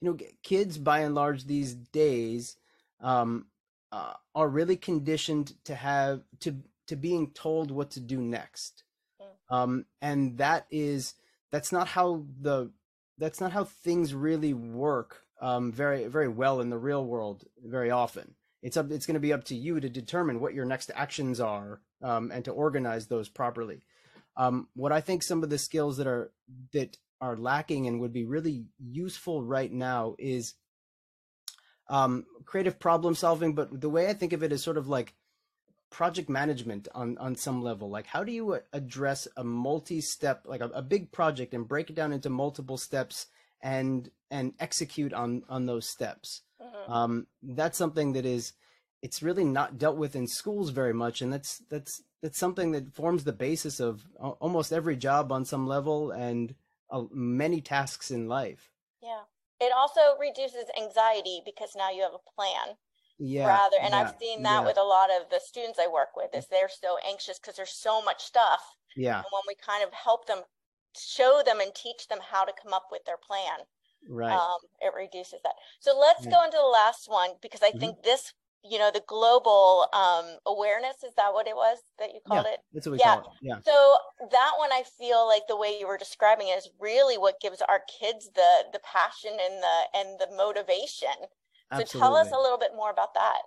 You 0.00 0.10
know, 0.10 0.18
kids 0.42 0.78
by 0.78 1.00
and 1.00 1.14
large 1.14 1.44
these 1.44 1.74
days 1.74 2.56
um, 3.00 3.46
uh, 3.92 4.14
are 4.34 4.48
really 4.48 4.76
conditioned 4.76 5.54
to 5.64 5.74
have 5.74 6.22
to 6.40 6.56
to 6.86 6.96
being 6.96 7.30
told 7.30 7.70
what 7.70 7.90
to 7.92 8.00
do 8.00 8.20
next, 8.20 8.84
Mm. 9.20 9.54
um, 9.54 9.86
and 10.00 10.38
that 10.38 10.66
is 10.70 11.14
that's 11.50 11.72
not 11.72 11.88
how 11.88 12.24
the 12.40 12.70
that's 13.18 13.40
not 13.40 13.52
how 13.52 13.64
things 13.64 14.14
really 14.14 14.54
work 14.54 15.24
um, 15.40 15.72
very 15.72 16.06
very 16.06 16.28
well 16.28 16.60
in 16.60 16.70
the 16.70 16.78
real 16.78 17.04
world 17.04 17.44
very 17.64 17.90
often. 17.90 18.34
It's 18.62 18.76
up 18.76 18.90
it's 18.90 19.06
going 19.06 19.14
to 19.14 19.20
be 19.20 19.32
up 19.32 19.44
to 19.44 19.54
you 19.54 19.80
to 19.80 19.88
determine 19.88 20.40
what 20.40 20.54
your 20.54 20.66
next 20.66 20.90
actions 20.94 21.40
are 21.40 21.80
um, 22.02 22.30
and 22.30 22.44
to 22.44 22.52
organize 22.52 23.06
those 23.06 23.28
properly. 23.28 23.82
Um, 24.36 24.68
what 24.74 24.92
I 24.92 25.00
think 25.00 25.22
some 25.22 25.42
of 25.42 25.50
the 25.50 25.58
skills 25.58 25.96
that 25.96 26.06
are 26.06 26.30
that 26.72 26.96
are 27.20 27.36
lacking 27.36 27.86
and 27.86 28.00
would 28.00 28.12
be 28.12 28.24
really 28.24 28.66
useful 28.78 29.42
right 29.42 29.72
now 29.72 30.14
is 30.18 30.54
um, 31.88 32.24
creative 32.44 32.78
problem 32.78 33.14
solving. 33.14 33.54
But 33.54 33.80
the 33.80 33.90
way 33.90 34.08
I 34.08 34.14
think 34.14 34.32
of 34.32 34.42
it 34.42 34.52
is 34.52 34.62
sort 34.62 34.78
of 34.78 34.88
like 34.88 35.14
project 35.90 36.28
management 36.28 36.86
on 36.94 37.16
on 37.18 37.34
some 37.34 37.62
level. 37.62 37.88
Like 37.90 38.06
how 38.06 38.24
do 38.24 38.32
you 38.32 38.60
address 38.72 39.26
a 39.36 39.44
multi-step, 39.44 40.42
like 40.46 40.60
a, 40.60 40.68
a 40.68 40.82
big 40.82 41.12
project, 41.12 41.54
and 41.54 41.66
break 41.66 41.88
it 41.88 41.96
down 41.96 42.12
into 42.12 42.30
multiple 42.30 42.76
steps 42.76 43.26
and 43.62 44.10
and 44.30 44.54
execute 44.60 45.12
on 45.12 45.42
on 45.48 45.66
those 45.66 45.88
steps. 45.88 46.42
Mhm. 46.60 46.92
Um, 46.92 47.26
that's 47.42 47.78
something 47.78 48.12
that 48.14 48.26
is 48.26 48.52
it's 49.02 49.22
really 49.22 49.44
not 49.44 49.78
dealt 49.78 49.96
with 49.96 50.14
in 50.16 50.26
schools 50.26 50.70
very 50.70 50.92
much, 50.94 51.22
and 51.22 51.32
that's 51.32 51.58
that's 51.70 52.02
that's 52.22 52.38
something 52.38 52.72
that 52.72 52.94
forms 52.94 53.24
the 53.24 53.32
basis 53.32 53.80
of 53.80 54.06
almost 54.18 54.72
every 54.72 54.96
job 54.96 55.32
on 55.32 55.44
some 55.44 55.66
level 55.66 56.10
and 56.10 56.54
uh, 56.90 57.04
many 57.12 57.60
tasks 57.60 58.10
in 58.10 58.28
life. 58.28 58.70
Yeah. 59.02 59.24
It 59.60 59.72
also 59.72 60.16
reduces 60.18 60.64
anxiety 60.78 61.42
because 61.44 61.74
now 61.76 61.90
you 61.90 62.02
have 62.02 62.14
a 62.14 62.30
plan 62.34 62.76
Yeah, 63.18 63.46
rather 63.46 63.76
and 63.78 63.94
yeah, 63.94 64.00
I've 64.10 64.14
seen 64.20 64.42
that 64.44 64.62
yeah, 64.62 64.66
with 64.66 64.78
a 64.78 64.82
lot 64.84 65.10
of 65.10 65.30
the 65.30 65.40
students 65.40 65.78
I 65.78 65.88
work 65.88 66.16
with 66.16 66.34
is 66.34 66.46
they're 66.48 66.68
so 66.70 66.98
anxious 67.06 67.38
because 67.38 67.56
there's 67.56 67.72
so 67.72 68.02
much 68.02 68.22
stuff 68.24 68.76
yeah, 68.96 69.22
and 69.22 69.30
when 69.32 69.42
we 69.48 69.54
kind 69.56 69.84
of 69.84 69.92
help 69.94 70.26
them 70.26 70.44
show 70.96 71.42
them 71.44 71.60
and 71.60 71.74
teach 71.74 72.08
them 72.08 72.20
how 72.22 72.44
to 72.44 72.52
come 72.62 72.72
up 72.72 72.86
with 72.90 73.04
their 73.04 73.16
plan 73.18 73.60
right. 74.08 74.30
um, 74.30 74.58
it 74.80 74.92
reduces 74.94 75.40
that 75.42 75.54
so 75.80 75.98
let's 75.98 76.26
Yeah. 76.26 76.30
go 76.30 76.44
into 76.44 76.56
the 76.56 76.62
last 76.62 77.08
one 77.08 77.30
because 77.42 77.62
i 77.62 77.72
Mhm. 77.72 77.80
think 77.80 78.02
this 78.02 78.32
you 78.62 78.78
know 78.78 78.90
the 78.92 79.02
global 79.08 79.88
um, 79.92 80.38
awareness 80.46 81.02
is 81.02 81.14
that 81.16 81.32
what 81.32 81.48
it 81.48 81.56
was 81.56 81.78
that 81.98 82.12
you 82.14 82.20
called 82.26 82.46
it 82.46 82.60
That's 82.72 82.86
what 82.86 82.92
we 82.92 82.98
yeah. 82.98 83.14
call 83.14 83.20
it. 83.20 83.26
Yeah, 83.40 83.60
so 83.64 83.96
that 84.30 84.52
one 84.58 84.70
i 84.72 84.82
feel 84.98 85.26
like 85.26 85.42
the 85.48 85.56
way 85.56 85.78
you 85.78 85.86
were 85.86 85.98
describing 85.98 86.48
it 86.48 86.58
is 86.58 86.70
really 86.78 87.18
what 87.18 87.40
gives 87.40 87.62
our 87.62 87.82
kids 88.00 88.30
the 88.34 88.64
the 88.72 88.80
passion 88.80 89.32
and 89.40 89.62
the 89.62 89.76
and 89.94 90.20
the 90.20 90.28
motivation 90.36 91.16
so 91.72 91.84
tell 91.84 92.14
us 92.16 92.30
a 92.32 92.38
little 92.40 92.58
bit 92.58 92.72
more 92.74 92.90
about 92.90 93.14
that 93.14 93.40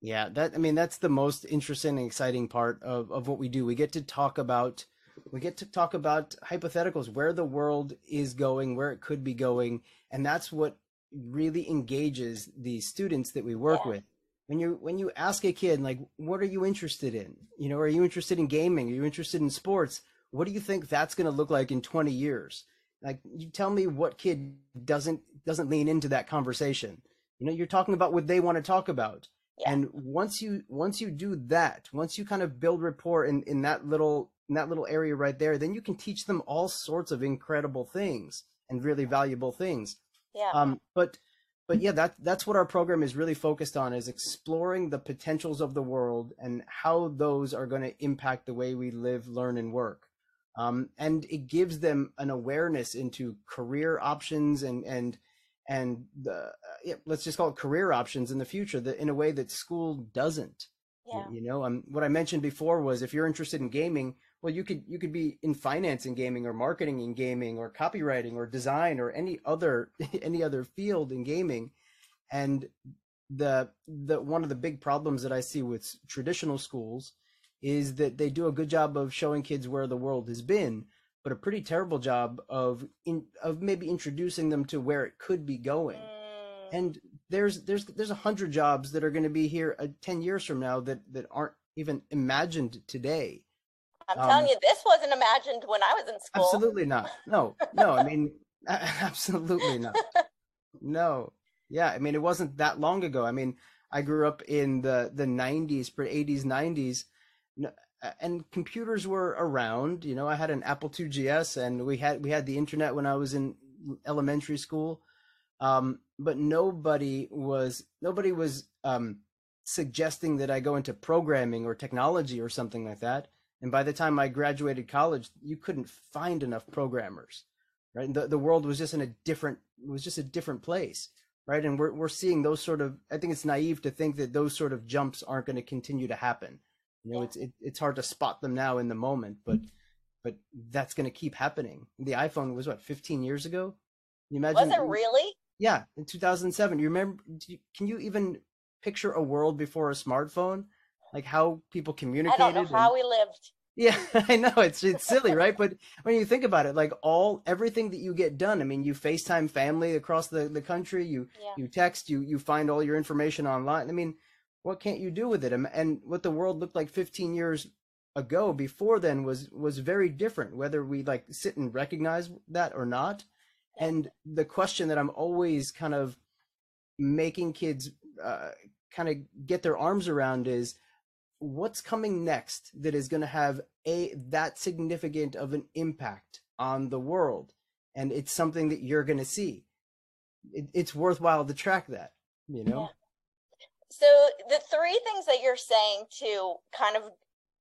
Yeah, 0.00 0.28
that 0.30 0.54
I 0.54 0.58
mean 0.58 0.74
that's 0.74 0.98
the 0.98 1.08
most 1.08 1.44
interesting 1.46 1.98
and 1.98 2.06
exciting 2.06 2.48
part 2.48 2.82
of, 2.82 3.10
of 3.10 3.28
what 3.28 3.38
we 3.38 3.48
do. 3.48 3.64
We 3.64 3.74
get 3.74 3.92
to 3.92 4.02
talk 4.02 4.38
about 4.38 4.86
we 5.32 5.40
get 5.40 5.56
to 5.58 5.66
talk 5.66 5.94
about 5.94 6.34
hypotheticals, 6.44 7.08
where 7.08 7.32
the 7.32 7.44
world 7.44 7.94
is 8.08 8.34
going, 8.34 8.76
where 8.76 8.92
it 8.92 9.00
could 9.00 9.22
be 9.24 9.34
going, 9.34 9.82
and 10.10 10.24
that's 10.24 10.52
what 10.52 10.78
really 11.12 11.68
engages 11.70 12.50
the 12.56 12.80
students 12.80 13.32
that 13.32 13.44
we 13.44 13.54
work 13.54 13.80
Yeah. 13.84 13.90
with. 13.92 14.02
When 14.48 14.58
you 14.60 14.78
when 14.80 14.98
you 14.98 15.10
ask 15.16 15.44
a 15.44 15.52
kid 15.52 15.80
like 15.80 15.98
what 16.16 16.40
are 16.40 16.44
you 16.46 16.64
interested 16.64 17.14
in? 17.14 17.36
You 17.58 17.68
know, 17.68 17.78
are 17.78 17.88
you 17.88 18.04
interested 18.04 18.38
in 18.38 18.46
gaming? 18.46 18.88
Are 18.88 18.94
you 18.94 19.04
interested 19.04 19.40
in 19.40 19.50
sports? 19.50 20.02
What 20.30 20.46
do 20.46 20.52
you 20.52 20.60
think 20.60 20.88
that's 20.88 21.14
going 21.14 21.24
to 21.24 21.30
look 21.30 21.50
like 21.50 21.72
in 21.72 21.80
20 21.82 22.12
years? 22.12 22.64
Like 23.02 23.18
you 23.24 23.48
tell 23.50 23.70
me 23.70 23.86
what 23.86 24.18
kid 24.18 24.56
doesn't 24.84 25.20
doesn't 25.44 25.68
lean 25.70 25.88
into 25.88 26.08
that 26.08 26.28
conversation. 26.28 27.02
You 27.38 27.46
know, 27.46 27.52
you're 27.52 27.66
talking 27.66 27.94
about 27.94 28.12
what 28.12 28.26
they 28.26 28.40
want 28.40 28.56
to 28.56 28.62
talk 28.62 28.88
about 28.88 29.28
Yeah. 29.58 29.72
and 29.72 29.88
once 29.92 30.40
you 30.40 30.62
once 30.68 31.00
you 31.00 31.10
do 31.10 31.34
that 31.48 31.88
once 31.92 32.16
you 32.18 32.24
kind 32.24 32.42
of 32.42 32.60
build 32.60 32.82
rapport 32.82 33.24
in 33.24 33.42
in 33.44 33.62
that 33.62 33.86
little 33.86 34.30
in 34.48 34.54
that 34.54 34.68
little 34.68 34.86
area 34.88 35.14
right 35.14 35.38
there 35.38 35.58
then 35.58 35.74
you 35.74 35.82
can 35.82 35.96
teach 35.96 36.26
them 36.26 36.42
all 36.46 36.68
sorts 36.68 37.10
of 37.10 37.22
incredible 37.22 37.84
things 37.84 38.44
and 38.68 38.84
really 38.84 39.04
valuable 39.04 39.52
things. 39.52 39.96
Yeah. 40.34 40.50
Um 40.54 40.80
but 40.94 41.18
but 41.68 41.80
yeah 41.80 41.92
that 41.92 42.14
that's 42.20 42.46
what 42.46 42.56
our 42.56 42.64
program 42.66 43.02
is 43.02 43.16
really 43.16 43.34
focused 43.34 43.76
on 43.76 43.92
is 43.92 44.08
exploring 44.08 44.90
the 44.90 44.98
potentials 44.98 45.60
of 45.60 45.74
the 45.74 45.82
world 45.82 46.32
and 46.38 46.62
how 46.66 47.08
those 47.08 47.54
are 47.54 47.66
going 47.66 47.82
to 47.82 48.04
impact 48.04 48.46
the 48.46 48.54
way 48.54 48.74
we 48.74 48.90
live 48.90 49.26
learn 49.26 49.58
and 49.58 49.72
work. 49.72 50.06
Um, 50.58 50.88
and 50.96 51.26
it 51.26 51.48
gives 51.48 51.80
them 51.80 52.12
an 52.16 52.30
awareness 52.30 52.94
into 52.94 53.36
career 53.46 53.98
options 54.00 54.62
and 54.62 54.84
and 54.84 55.18
and 55.68 56.04
the 56.22 56.32
uh, 56.32 56.52
yeah, 56.84 56.94
let's 57.04 57.24
just 57.24 57.36
call 57.36 57.48
it 57.48 57.56
career 57.56 57.92
options 57.92 58.30
in 58.30 58.38
the 58.38 58.44
future 58.44 58.80
that 58.80 58.98
in 58.98 59.08
a 59.08 59.14
way 59.14 59.32
that 59.32 59.50
school 59.50 59.94
doesn't. 60.14 60.66
Yeah. 61.08 61.24
you 61.30 61.40
know 61.40 61.62
um, 61.62 61.84
what 61.86 62.02
i 62.02 62.08
mentioned 62.08 62.42
before 62.42 62.80
was 62.82 63.00
if 63.00 63.14
you're 63.14 63.28
interested 63.28 63.60
in 63.60 63.68
gaming 63.68 64.16
well 64.42 64.52
you 64.52 64.64
could 64.64 64.82
you 64.86 64.98
could 64.98 65.12
be 65.12 65.38
in 65.42 65.54
finance 65.54 66.06
in 66.06 66.14
gaming 66.14 66.46
or 66.46 66.52
marketing 66.52 67.00
in 67.00 67.14
gaming 67.14 67.58
or 67.58 67.72
copywriting 67.72 68.34
or 68.34 68.46
design 68.46 69.00
or 69.00 69.10
any 69.10 69.38
other 69.44 69.90
any 70.22 70.42
other 70.42 70.64
field 70.64 71.12
in 71.12 71.24
gaming. 71.24 71.70
And 72.30 72.68
the 73.30 73.70
the 73.86 74.20
one 74.20 74.42
of 74.42 74.48
the 74.48 74.54
big 74.54 74.80
problems 74.80 75.20
that 75.20 75.32
i 75.32 75.40
see 75.40 75.60
with 75.60 75.96
traditional 76.06 76.58
schools 76.58 77.14
is 77.60 77.96
that 77.96 78.16
they 78.16 78.30
do 78.30 78.46
a 78.46 78.52
good 78.52 78.68
job 78.68 78.96
of 78.96 79.12
showing 79.12 79.42
kids 79.42 79.66
where 79.66 79.88
the 79.88 79.96
world 79.96 80.28
has 80.28 80.42
been 80.42 80.84
but 81.26 81.32
a 81.32 81.36
pretty 81.36 81.60
terrible 81.60 81.98
job 81.98 82.40
of 82.48 82.86
in 83.04 83.24
of 83.42 83.60
maybe 83.60 83.90
introducing 83.90 84.48
them 84.48 84.64
to 84.64 84.80
where 84.80 85.04
it 85.04 85.18
could 85.18 85.44
be 85.44 85.58
going. 85.58 85.98
Mm, 85.98 86.68
and 86.72 87.00
there's 87.30 87.64
there's 87.64 87.84
there's 87.86 88.12
a 88.12 88.14
hundred 88.14 88.52
jobs 88.52 88.92
that 88.92 89.02
are 89.02 89.10
going 89.10 89.24
to 89.24 89.28
be 89.28 89.48
here 89.48 89.74
uh, 89.80 89.88
10 90.02 90.22
years 90.22 90.44
from 90.44 90.60
now 90.60 90.78
that 90.78 91.00
that 91.10 91.26
aren't 91.32 91.54
even 91.74 92.00
imagined 92.12 92.80
today 92.86 93.42
i'm 94.08 94.18
um, 94.18 94.28
telling 94.28 94.48
you 94.48 94.56
this 94.62 94.82
wasn't 94.84 95.12
imagined 95.12 95.62
when 95.66 95.82
i 95.82 95.92
was 95.94 96.08
in 96.08 96.20
school. 96.20 96.44
Absolutely 96.44 96.86
not. 96.86 97.10
No 97.26 97.56
no 97.74 97.92
i 97.92 98.02
mean 98.02 98.32
absolutely 98.68 99.78
not. 99.78 99.96
No. 100.80 101.32
Yeah 101.68 101.90
i 101.90 101.98
mean 101.98 102.14
it 102.14 102.22
wasn't 102.22 102.56
that 102.58 102.80
long 102.80 103.04
ago. 103.04 103.24
I 103.24 103.32
mean 103.32 103.56
i 103.90 104.02
grew 104.02 104.26
up 104.26 104.42
in 104.42 104.82
the 104.82 105.10
the 105.14 105.26
90s 105.26 105.92
for 105.94 106.04
80s 106.04 106.44
90s 106.44 107.04
uh, 107.64 108.10
and 108.20 108.48
computers 108.50 109.06
were 109.06 109.34
around 109.38 110.04
you 110.04 110.14
know 110.14 110.28
i 110.28 110.34
had 110.34 110.50
an 110.50 110.62
apple 110.64 110.92
ii 110.98 111.08
gs 111.08 111.56
and 111.56 111.86
we 111.86 111.96
had 111.96 112.22
we 112.22 112.30
had 112.30 112.44
the 112.44 112.58
internet 112.58 112.94
when 112.94 113.06
i 113.06 113.14
was 113.14 113.32
in 113.32 113.54
elementary 114.06 114.58
school. 114.58 115.02
Um, 115.60 116.00
but 116.18 116.38
nobody 116.38 117.28
was 117.30 117.84
nobody 118.02 118.32
was 118.32 118.68
um, 118.84 119.20
suggesting 119.64 120.38
that 120.38 120.50
I 120.50 120.60
go 120.60 120.76
into 120.76 120.92
programming 120.92 121.64
or 121.66 121.74
technology 121.74 122.40
or 122.40 122.48
something 122.48 122.84
like 122.84 123.00
that. 123.00 123.28
And 123.62 123.72
by 123.72 123.82
the 123.82 123.92
time 123.92 124.18
I 124.18 124.28
graduated 124.28 124.88
college, 124.88 125.30
you 125.42 125.56
couldn't 125.56 125.88
find 126.12 126.42
enough 126.42 126.66
programmers, 126.70 127.44
right? 127.94 128.04
And 128.04 128.14
the 128.14 128.28
the 128.28 128.38
world 128.38 128.66
was 128.66 128.78
just 128.78 128.94
in 128.94 129.00
a 129.00 129.14
different 129.24 129.58
it 129.82 129.88
was 129.88 130.04
just 130.04 130.18
a 130.18 130.22
different 130.22 130.62
place, 130.62 131.08
right? 131.46 131.64
And 131.64 131.78
we're 131.78 131.92
we're 131.92 132.08
seeing 132.08 132.42
those 132.42 132.60
sort 132.60 132.80
of 132.80 132.98
I 133.10 133.18
think 133.18 133.32
it's 133.32 133.44
naive 133.44 133.82
to 133.82 133.90
think 133.90 134.16
that 134.16 134.32
those 134.32 134.56
sort 134.56 134.72
of 134.72 134.86
jumps 134.86 135.22
aren't 135.22 135.46
going 135.46 135.56
to 135.56 135.62
continue 135.62 136.08
to 136.08 136.14
happen. 136.14 136.60
You 137.04 137.12
know, 137.12 137.18
Yeah. 137.20 137.24
it's 137.24 137.36
it, 137.36 137.52
it's 137.60 137.78
hard 137.78 137.96
to 137.96 138.02
spot 138.02 138.40
them 138.40 138.54
now 138.54 138.78
in 138.78 138.88
the 138.88 138.94
moment, 138.94 139.38
but 139.44 139.56
mm-hmm. 139.56 139.66
but 140.22 140.36
that's 140.70 140.94
going 140.94 141.04
to 141.04 141.10
keep 141.10 141.34
happening. 141.34 141.86
The 141.98 142.12
iPhone 142.12 142.54
was 142.54 142.66
what 142.68 142.82
15 142.82 143.22
years 143.22 143.46
ago. 143.46 143.74
You 144.30 144.38
imagine? 144.38 144.68
was 144.68 144.76
it 144.76 144.82
really 144.82 145.32
Yeah, 145.58 145.84
in 145.96 146.04
2007. 146.04 146.78
You 146.78 146.88
remember? 146.88 147.22
Can 147.76 147.86
you 147.86 147.98
even 147.98 148.40
picture 148.82 149.12
a 149.12 149.22
world 149.22 149.56
before 149.56 149.90
a 149.90 149.94
smartphone? 149.94 150.64
Like 151.16 151.24
how 151.24 151.62
people 151.70 151.94
communicated. 151.94 152.42
i 152.42 152.44
don't 152.46 152.54
know 152.54 152.60
and- 152.60 152.70
how 152.70 152.94
we 152.94 153.02
lived 153.02 153.52
yeah, 153.78 153.96
I 154.28 154.36
know 154.36 154.54
it's 154.56 154.82
it's 154.82 155.04
silly, 155.04 155.34
right? 155.34 155.56
But 155.56 155.74
when 156.02 156.14
you 156.14 156.24
think 156.24 156.44
about 156.44 156.64
it, 156.64 156.74
like 156.74 156.92
all 157.02 157.42
everything 157.46 157.90
that 157.90 158.00
you 158.00 158.14
get 158.14 158.38
done, 158.38 158.62
I 158.62 158.64
mean, 158.64 158.82
you 158.82 158.94
FaceTime 158.94 159.50
family 159.50 159.96
across 159.96 160.28
the, 160.28 160.48
the 160.48 160.62
country, 160.62 161.06
you 161.06 161.28
yeah 161.38 161.52
you 161.58 161.68
text, 161.68 162.08
you 162.08 162.22
you 162.22 162.38
find 162.38 162.70
all 162.70 162.82
your 162.82 162.96
information 162.96 163.46
online. 163.46 163.90
I 163.90 163.92
mean, 163.92 164.14
what 164.62 164.80
can't 164.80 164.98
you 164.98 165.10
do 165.10 165.28
with 165.28 165.44
it? 165.44 165.52
And, 165.52 165.68
and 165.72 166.00
what 166.04 166.22
the 166.22 166.30
world 166.30 166.58
looked 166.58 166.74
like 166.74 166.88
15 166.88 167.34
years 167.34 167.68
ago 168.16 168.54
before 168.54 168.98
then 168.98 169.24
was 169.24 169.50
was 169.50 169.78
very 169.78 170.08
different 170.08 170.56
whether 170.56 170.82
we 170.82 171.02
like 171.02 171.26
sit 171.30 171.58
and 171.58 171.74
recognize 171.74 172.30
that 172.48 172.72
or 172.74 172.86
not. 172.86 173.24
And 173.78 174.08
the 174.24 174.46
question 174.46 174.88
that 174.88 174.96
I'm 174.96 175.10
always 175.10 175.70
kind 175.70 175.94
of 175.94 176.16
making 176.98 177.52
kids 177.52 177.90
uh, 178.24 178.52
kind 178.90 179.10
of 179.10 179.46
get 179.46 179.62
their 179.62 179.76
arms 179.76 180.08
around 180.08 180.48
is 180.48 180.76
what's 181.38 181.80
coming 181.80 182.24
next 182.24 182.70
that 182.82 182.94
is 182.94 183.08
going 183.08 183.20
to 183.20 183.26
have 183.26 183.60
a 183.86 184.14
that 184.28 184.58
significant 184.58 185.36
of 185.36 185.52
an 185.52 185.64
impact 185.74 186.40
on 186.58 186.88
the 186.88 187.00
world? 187.00 187.52
And 187.94 188.12
it's 188.12 188.32
something 188.32 188.68
that 188.68 188.82
you're 188.82 189.04
going 189.04 189.18
to 189.18 189.24
see. 189.24 189.64
It, 190.52 190.68
it's 190.74 190.94
worthwhile 190.94 191.44
to 191.44 191.54
track 191.54 191.86
that 191.88 192.12
you 192.48 192.64
know? 192.64 192.80
Yeah. 192.80 193.66
so 193.90 194.06
the 194.48 194.60
three 194.70 194.98
things 195.04 195.26
that 195.26 195.42
you're 195.42 195.56
saying 195.56 196.04
to 196.20 196.56
kind 196.76 196.96
of 196.96 197.10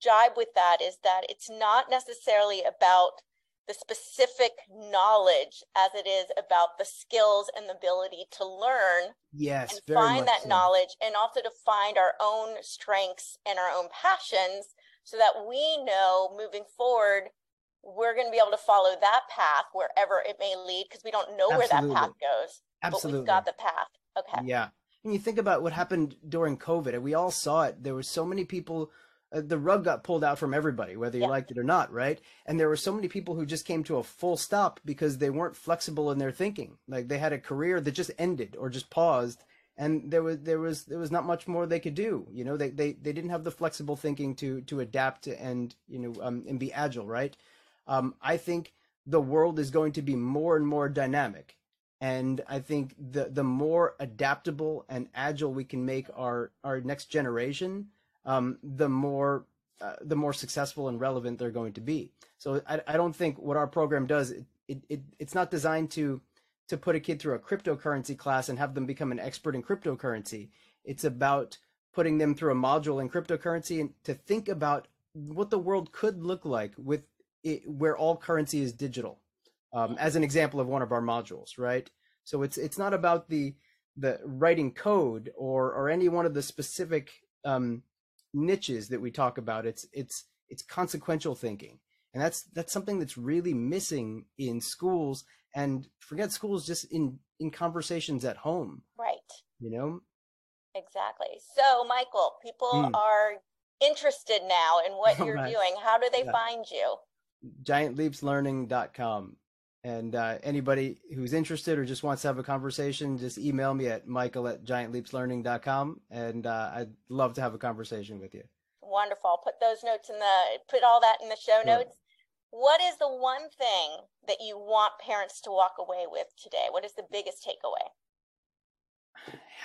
jibe 0.01 0.33
with 0.37 0.49
that 0.55 0.77
is 0.81 0.97
that 1.03 1.21
it's 1.29 1.49
not 1.49 1.89
necessarily 1.89 2.61
about 2.61 3.21
the 3.67 3.73
specific 3.73 4.51
knowledge 4.91 5.63
as 5.75 5.91
it 5.95 6.07
is 6.07 6.25
about 6.37 6.77
the 6.77 6.85
skills 6.85 7.49
and 7.55 7.67
the 7.67 7.73
ability 7.73 8.25
to 8.31 8.45
learn 8.45 9.13
yes 9.33 9.79
and 9.87 9.95
find 9.95 10.27
that 10.27 10.43
so. 10.43 10.49
knowledge 10.49 10.95
and 11.03 11.15
also 11.15 11.41
to 11.41 11.51
find 11.65 11.97
our 11.97 12.13
own 12.21 12.55
strengths 12.61 13.37
and 13.47 13.57
our 13.57 13.69
own 13.75 13.87
passions 13.89 14.75
so 15.03 15.17
that 15.17 15.45
we 15.47 15.83
know 15.83 16.29
moving 16.37 16.63
forward 16.77 17.29
we're 17.83 18.15
going 18.15 18.25
to 18.27 18.31
be 18.31 18.37
able 18.37 18.51
to 18.51 18.57
follow 18.65 18.95
that 18.99 19.21
path 19.29 19.65
wherever 19.73 20.21
it 20.27 20.37
may 20.39 20.55
lead 20.55 20.85
because 20.89 21.03
we 21.03 21.11
don't 21.11 21.37
know 21.37 21.49
Absolutely. 21.51 21.57
where 21.57 21.67
that 21.67 21.93
path 21.93 22.13
goes 22.21 22.61
Absolutely. 22.83 23.11
but 23.11 23.21
we've 23.21 23.27
got 23.27 23.45
the 23.45 23.53
path 23.53 23.89
okay 24.17 24.47
yeah 24.47 24.67
and 25.03 25.13
you 25.13 25.19
think 25.19 25.37
about 25.37 25.63
what 25.63 25.73
happened 25.73 26.15
during 26.27 26.57
covid 26.57 26.93
and 26.93 27.03
we 27.03 27.13
all 27.13 27.31
saw 27.31 27.63
it 27.63 27.83
there 27.83 27.95
were 27.95 28.03
so 28.03 28.25
many 28.25 28.45
people 28.45 28.91
the 29.41 29.57
rug 29.57 29.83
got 29.83 30.03
pulled 30.03 30.23
out 30.23 30.39
from 30.39 30.53
everybody, 30.53 30.95
whether 30.95 31.17
you 31.17 31.23
yeah. 31.23 31.29
liked 31.29 31.51
it 31.51 31.57
or 31.57 31.63
not, 31.63 31.91
right? 31.91 32.19
And 32.45 32.59
there 32.59 32.69
were 32.69 32.75
so 32.75 32.93
many 32.93 33.07
people 33.07 33.35
who 33.35 33.45
just 33.45 33.65
came 33.65 33.83
to 33.85 33.97
a 33.97 34.03
full 34.03 34.37
stop 34.37 34.79
because 34.85 35.17
they 35.17 35.29
weren't 35.29 35.55
flexible 35.55 36.11
in 36.11 36.17
their 36.19 36.31
thinking. 36.31 36.77
Like 36.87 37.07
they 37.07 37.17
had 37.17 37.33
a 37.33 37.39
career 37.39 37.81
that 37.81 37.91
just 37.91 38.11
ended 38.17 38.55
or 38.57 38.69
just 38.69 38.89
paused, 38.89 39.43
and 39.77 40.09
there 40.11 40.23
was 40.23 40.39
there 40.39 40.59
was 40.59 40.85
there 40.85 40.99
was 40.99 41.11
not 41.11 41.25
much 41.25 41.47
more 41.47 41.65
they 41.65 41.79
could 41.79 41.95
do. 41.95 42.27
You 42.31 42.45
know, 42.45 42.57
they 42.57 42.69
they, 42.69 42.93
they 42.93 43.13
didn't 43.13 43.31
have 43.31 43.43
the 43.43 43.51
flexible 43.51 43.95
thinking 43.95 44.35
to 44.35 44.61
to 44.61 44.79
adapt 44.79 45.27
and 45.27 45.75
you 45.87 45.99
know 45.99 46.15
um, 46.21 46.45
and 46.47 46.59
be 46.59 46.71
agile, 46.71 47.05
right? 47.05 47.35
Um, 47.87 48.15
I 48.21 48.37
think 48.37 48.73
the 49.05 49.21
world 49.21 49.59
is 49.59 49.69
going 49.69 49.91
to 49.93 50.01
be 50.01 50.15
more 50.15 50.55
and 50.55 50.67
more 50.67 50.89
dynamic. 50.89 51.57
And 52.01 52.41
I 52.47 52.59
think 52.59 52.95
the 52.99 53.25
the 53.25 53.43
more 53.43 53.95
adaptable 53.99 54.85
and 54.89 55.07
agile 55.15 55.53
we 55.53 55.63
can 55.63 55.85
make 55.85 56.07
our 56.15 56.51
our 56.63 56.81
next 56.81 57.05
generation, 57.05 57.87
um, 58.25 58.57
the 58.63 58.89
more 58.89 59.45
uh, 59.81 59.93
the 60.01 60.15
more 60.15 60.33
successful 60.33 60.87
and 60.87 61.01
relevant 61.01 61.37
they're 61.37 61.51
going 61.51 61.73
to 61.73 61.81
be. 61.81 62.11
So 62.37 62.61
I, 62.67 62.81
I 62.87 62.97
don't 62.97 63.15
think 63.15 63.37
what 63.37 63.57
our 63.57 63.67
program 63.67 64.07
does 64.07 64.31
it, 64.31 64.45
it, 64.67 64.83
it, 64.87 65.01
it's 65.19 65.35
not 65.35 65.51
designed 65.51 65.91
to 65.91 66.21
to 66.67 66.77
put 66.77 66.95
a 66.95 66.99
kid 66.99 67.19
through 67.19 67.35
a 67.35 67.39
cryptocurrency 67.39 68.17
class 68.17 68.49
and 68.49 68.57
have 68.57 68.73
them 68.73 68.85
become 68.85 69.11
an 69.11 69.19
expert 69.19 69.53
in 69.53 69.61
cryptocurrency. 69.61 70.49
It's 70.83 71.03
about 71.03 71.57
putting 71.93 72.17
them 72.17 72.35
through 72.35 72.51
a 72.51 72.55
module 72.55 73.01
in 73.01 73.09
cryptocurrency 73.09 73.79
and 73.79 73.93
to 74.03 74.13
think 74.13 74.49
about 74.49 74.87
what 75.13 75.49
the 75.49 75.59
world 75.59 75.91
could 75.91 76.23
look 76.23 76.43
like 76.43 76.73
with 76.77 77.03
it, 77.43 77.69
where 77.69 77.95
all 77.95 78.17
currency 78.17 78.61
is 78.61 78.73
digital. 78.73 79.19
Um, 79.73 79.97
as 79.99 80.15
an 80.15 80.23
example 80.23 80.59
of 80.59 80.67
one 80.67 80.81
of 80.81 80.91
our 80.91 81.01
modules, 81.01 81.57
right? 81.57 81.89
So 82.23 82.43
it's 82.43 82.57
it's 82.57 82.77
not 82.77 82.93
about 82.93 83.29
the 83.29 83.55
the 83.97 84.19
writing 84.23 84.71
code 84.71 85.31
or 85.37 85.71
or 85.73 85.89
any 85.89 86.07
one 86.07 86.25
of 86.25 86.33
the 86.33 86.41
specific 86.41 87.11
um, 87.43 87.83
niches 88.35 88.89
that 88.89 89.01
we 89.01 89.11
talk 89.11 89.37
about. 89.37 89.65
It's 89.65 89.87
it's 89.93 90.25
it's 90.49 90.61
consequential 90.61 91.35
thinking, 91.35 91.79
and 92.13 92.21
that's 92.21 92.43
that's 92.43 92.73
something 92.73 92.99
that's 92.99 93.17
really 93.17 93.53
missing 93.53 94.25
in 94.37 94.61
schools. 94.61 95.25
And 95.55 95.87
forget 95.99 96.31
schools, 96.31 96.67
just 96.67 96.85
in 96.91 97.19
in 97.39 97.49
conversations 97.49 98.25
at 98.25 98.37
home. 98.37 98.83
Right. 98.97 99.15
You 99.59 99.71
know. 99.71 100.01
Exactly. 100.75 101.39
So, 101.55 101.85
Michael, 101.85 102.33
people 102.43 102.71
mm. 102.73 102.93
are 102.93 103.35
interested 103.79 104.41
now 104.47 104.79
in 104.85 104.91
what 104.93 105.17
you're 105.25 105.35
right. 105.35 105.51
doing. 105.51 105.75
How 105.81 105.97
do 105.97 106.09
they 106.11 106.25
yeah. 106.25 106.31
find 106.31 106.65
you? 106.69 106.95
GiantLeapsLearning.com. 107.63 109.37
And 109.85 110.15
uh, 110.15 110.39
anybody 110.41 110.97
who's 111.13 111.31
interested 111.31 111.77
or 111.77 111.85
just 111.85 112.01
wants 112.01 112.23
to 112.23 112.27
have 112.27 112.39
a 112.39 112.43
conversation, 112.43 113.19
just 113.19 113.37
email 113.37 113.71
me 113.75 113.85
at 113.85 114.07
michael 114.07 114.47
at 114.47 114.65
giantleapslearning.com. 114.65 115.99
And 116.09 116.47
uh, 116.47 116.71
I'd 116.73 116.89
love 117.07 117.35
to 117.35 117.41
have 117.41 117.53
a 117.53 117.59
conversation 117.59 118.19
with 118.19 118.33
you. 118.33 118.41
Wonderful. 118.81 119.29
I'll 119.29 119.37
put 119.37 119.59
those 119.61 119.83
notes 119.83 120.09
in 120.09 120.17
the, 120.17 120.59
put 120.67 120.81
all 120.81 120.99
that 121.01 121.17
in 121.21 121.29
the 121.29 121.35
show 121.35 121.61
sure. 121.63 121.65
notes. 121.65 121.97
What 122.49 122.81
is 122.81 122.97
the 122.97 123.07
one 123.07 123.47
thing 123.59 123.97
that 124.27 124.37
you 124.41 124.57
want 124.57 124.93
parents 125.05 125.39
to 125.41 125.51
walk 125.51 125.73
away 125.77 126.05
with 126.09 126.27
today? 126.41 126.65
What 126.71 126.83
is 126.83 126.93
the 126.93 127.05
biggest 127.11 127.45
takeaway? 127.45 127.85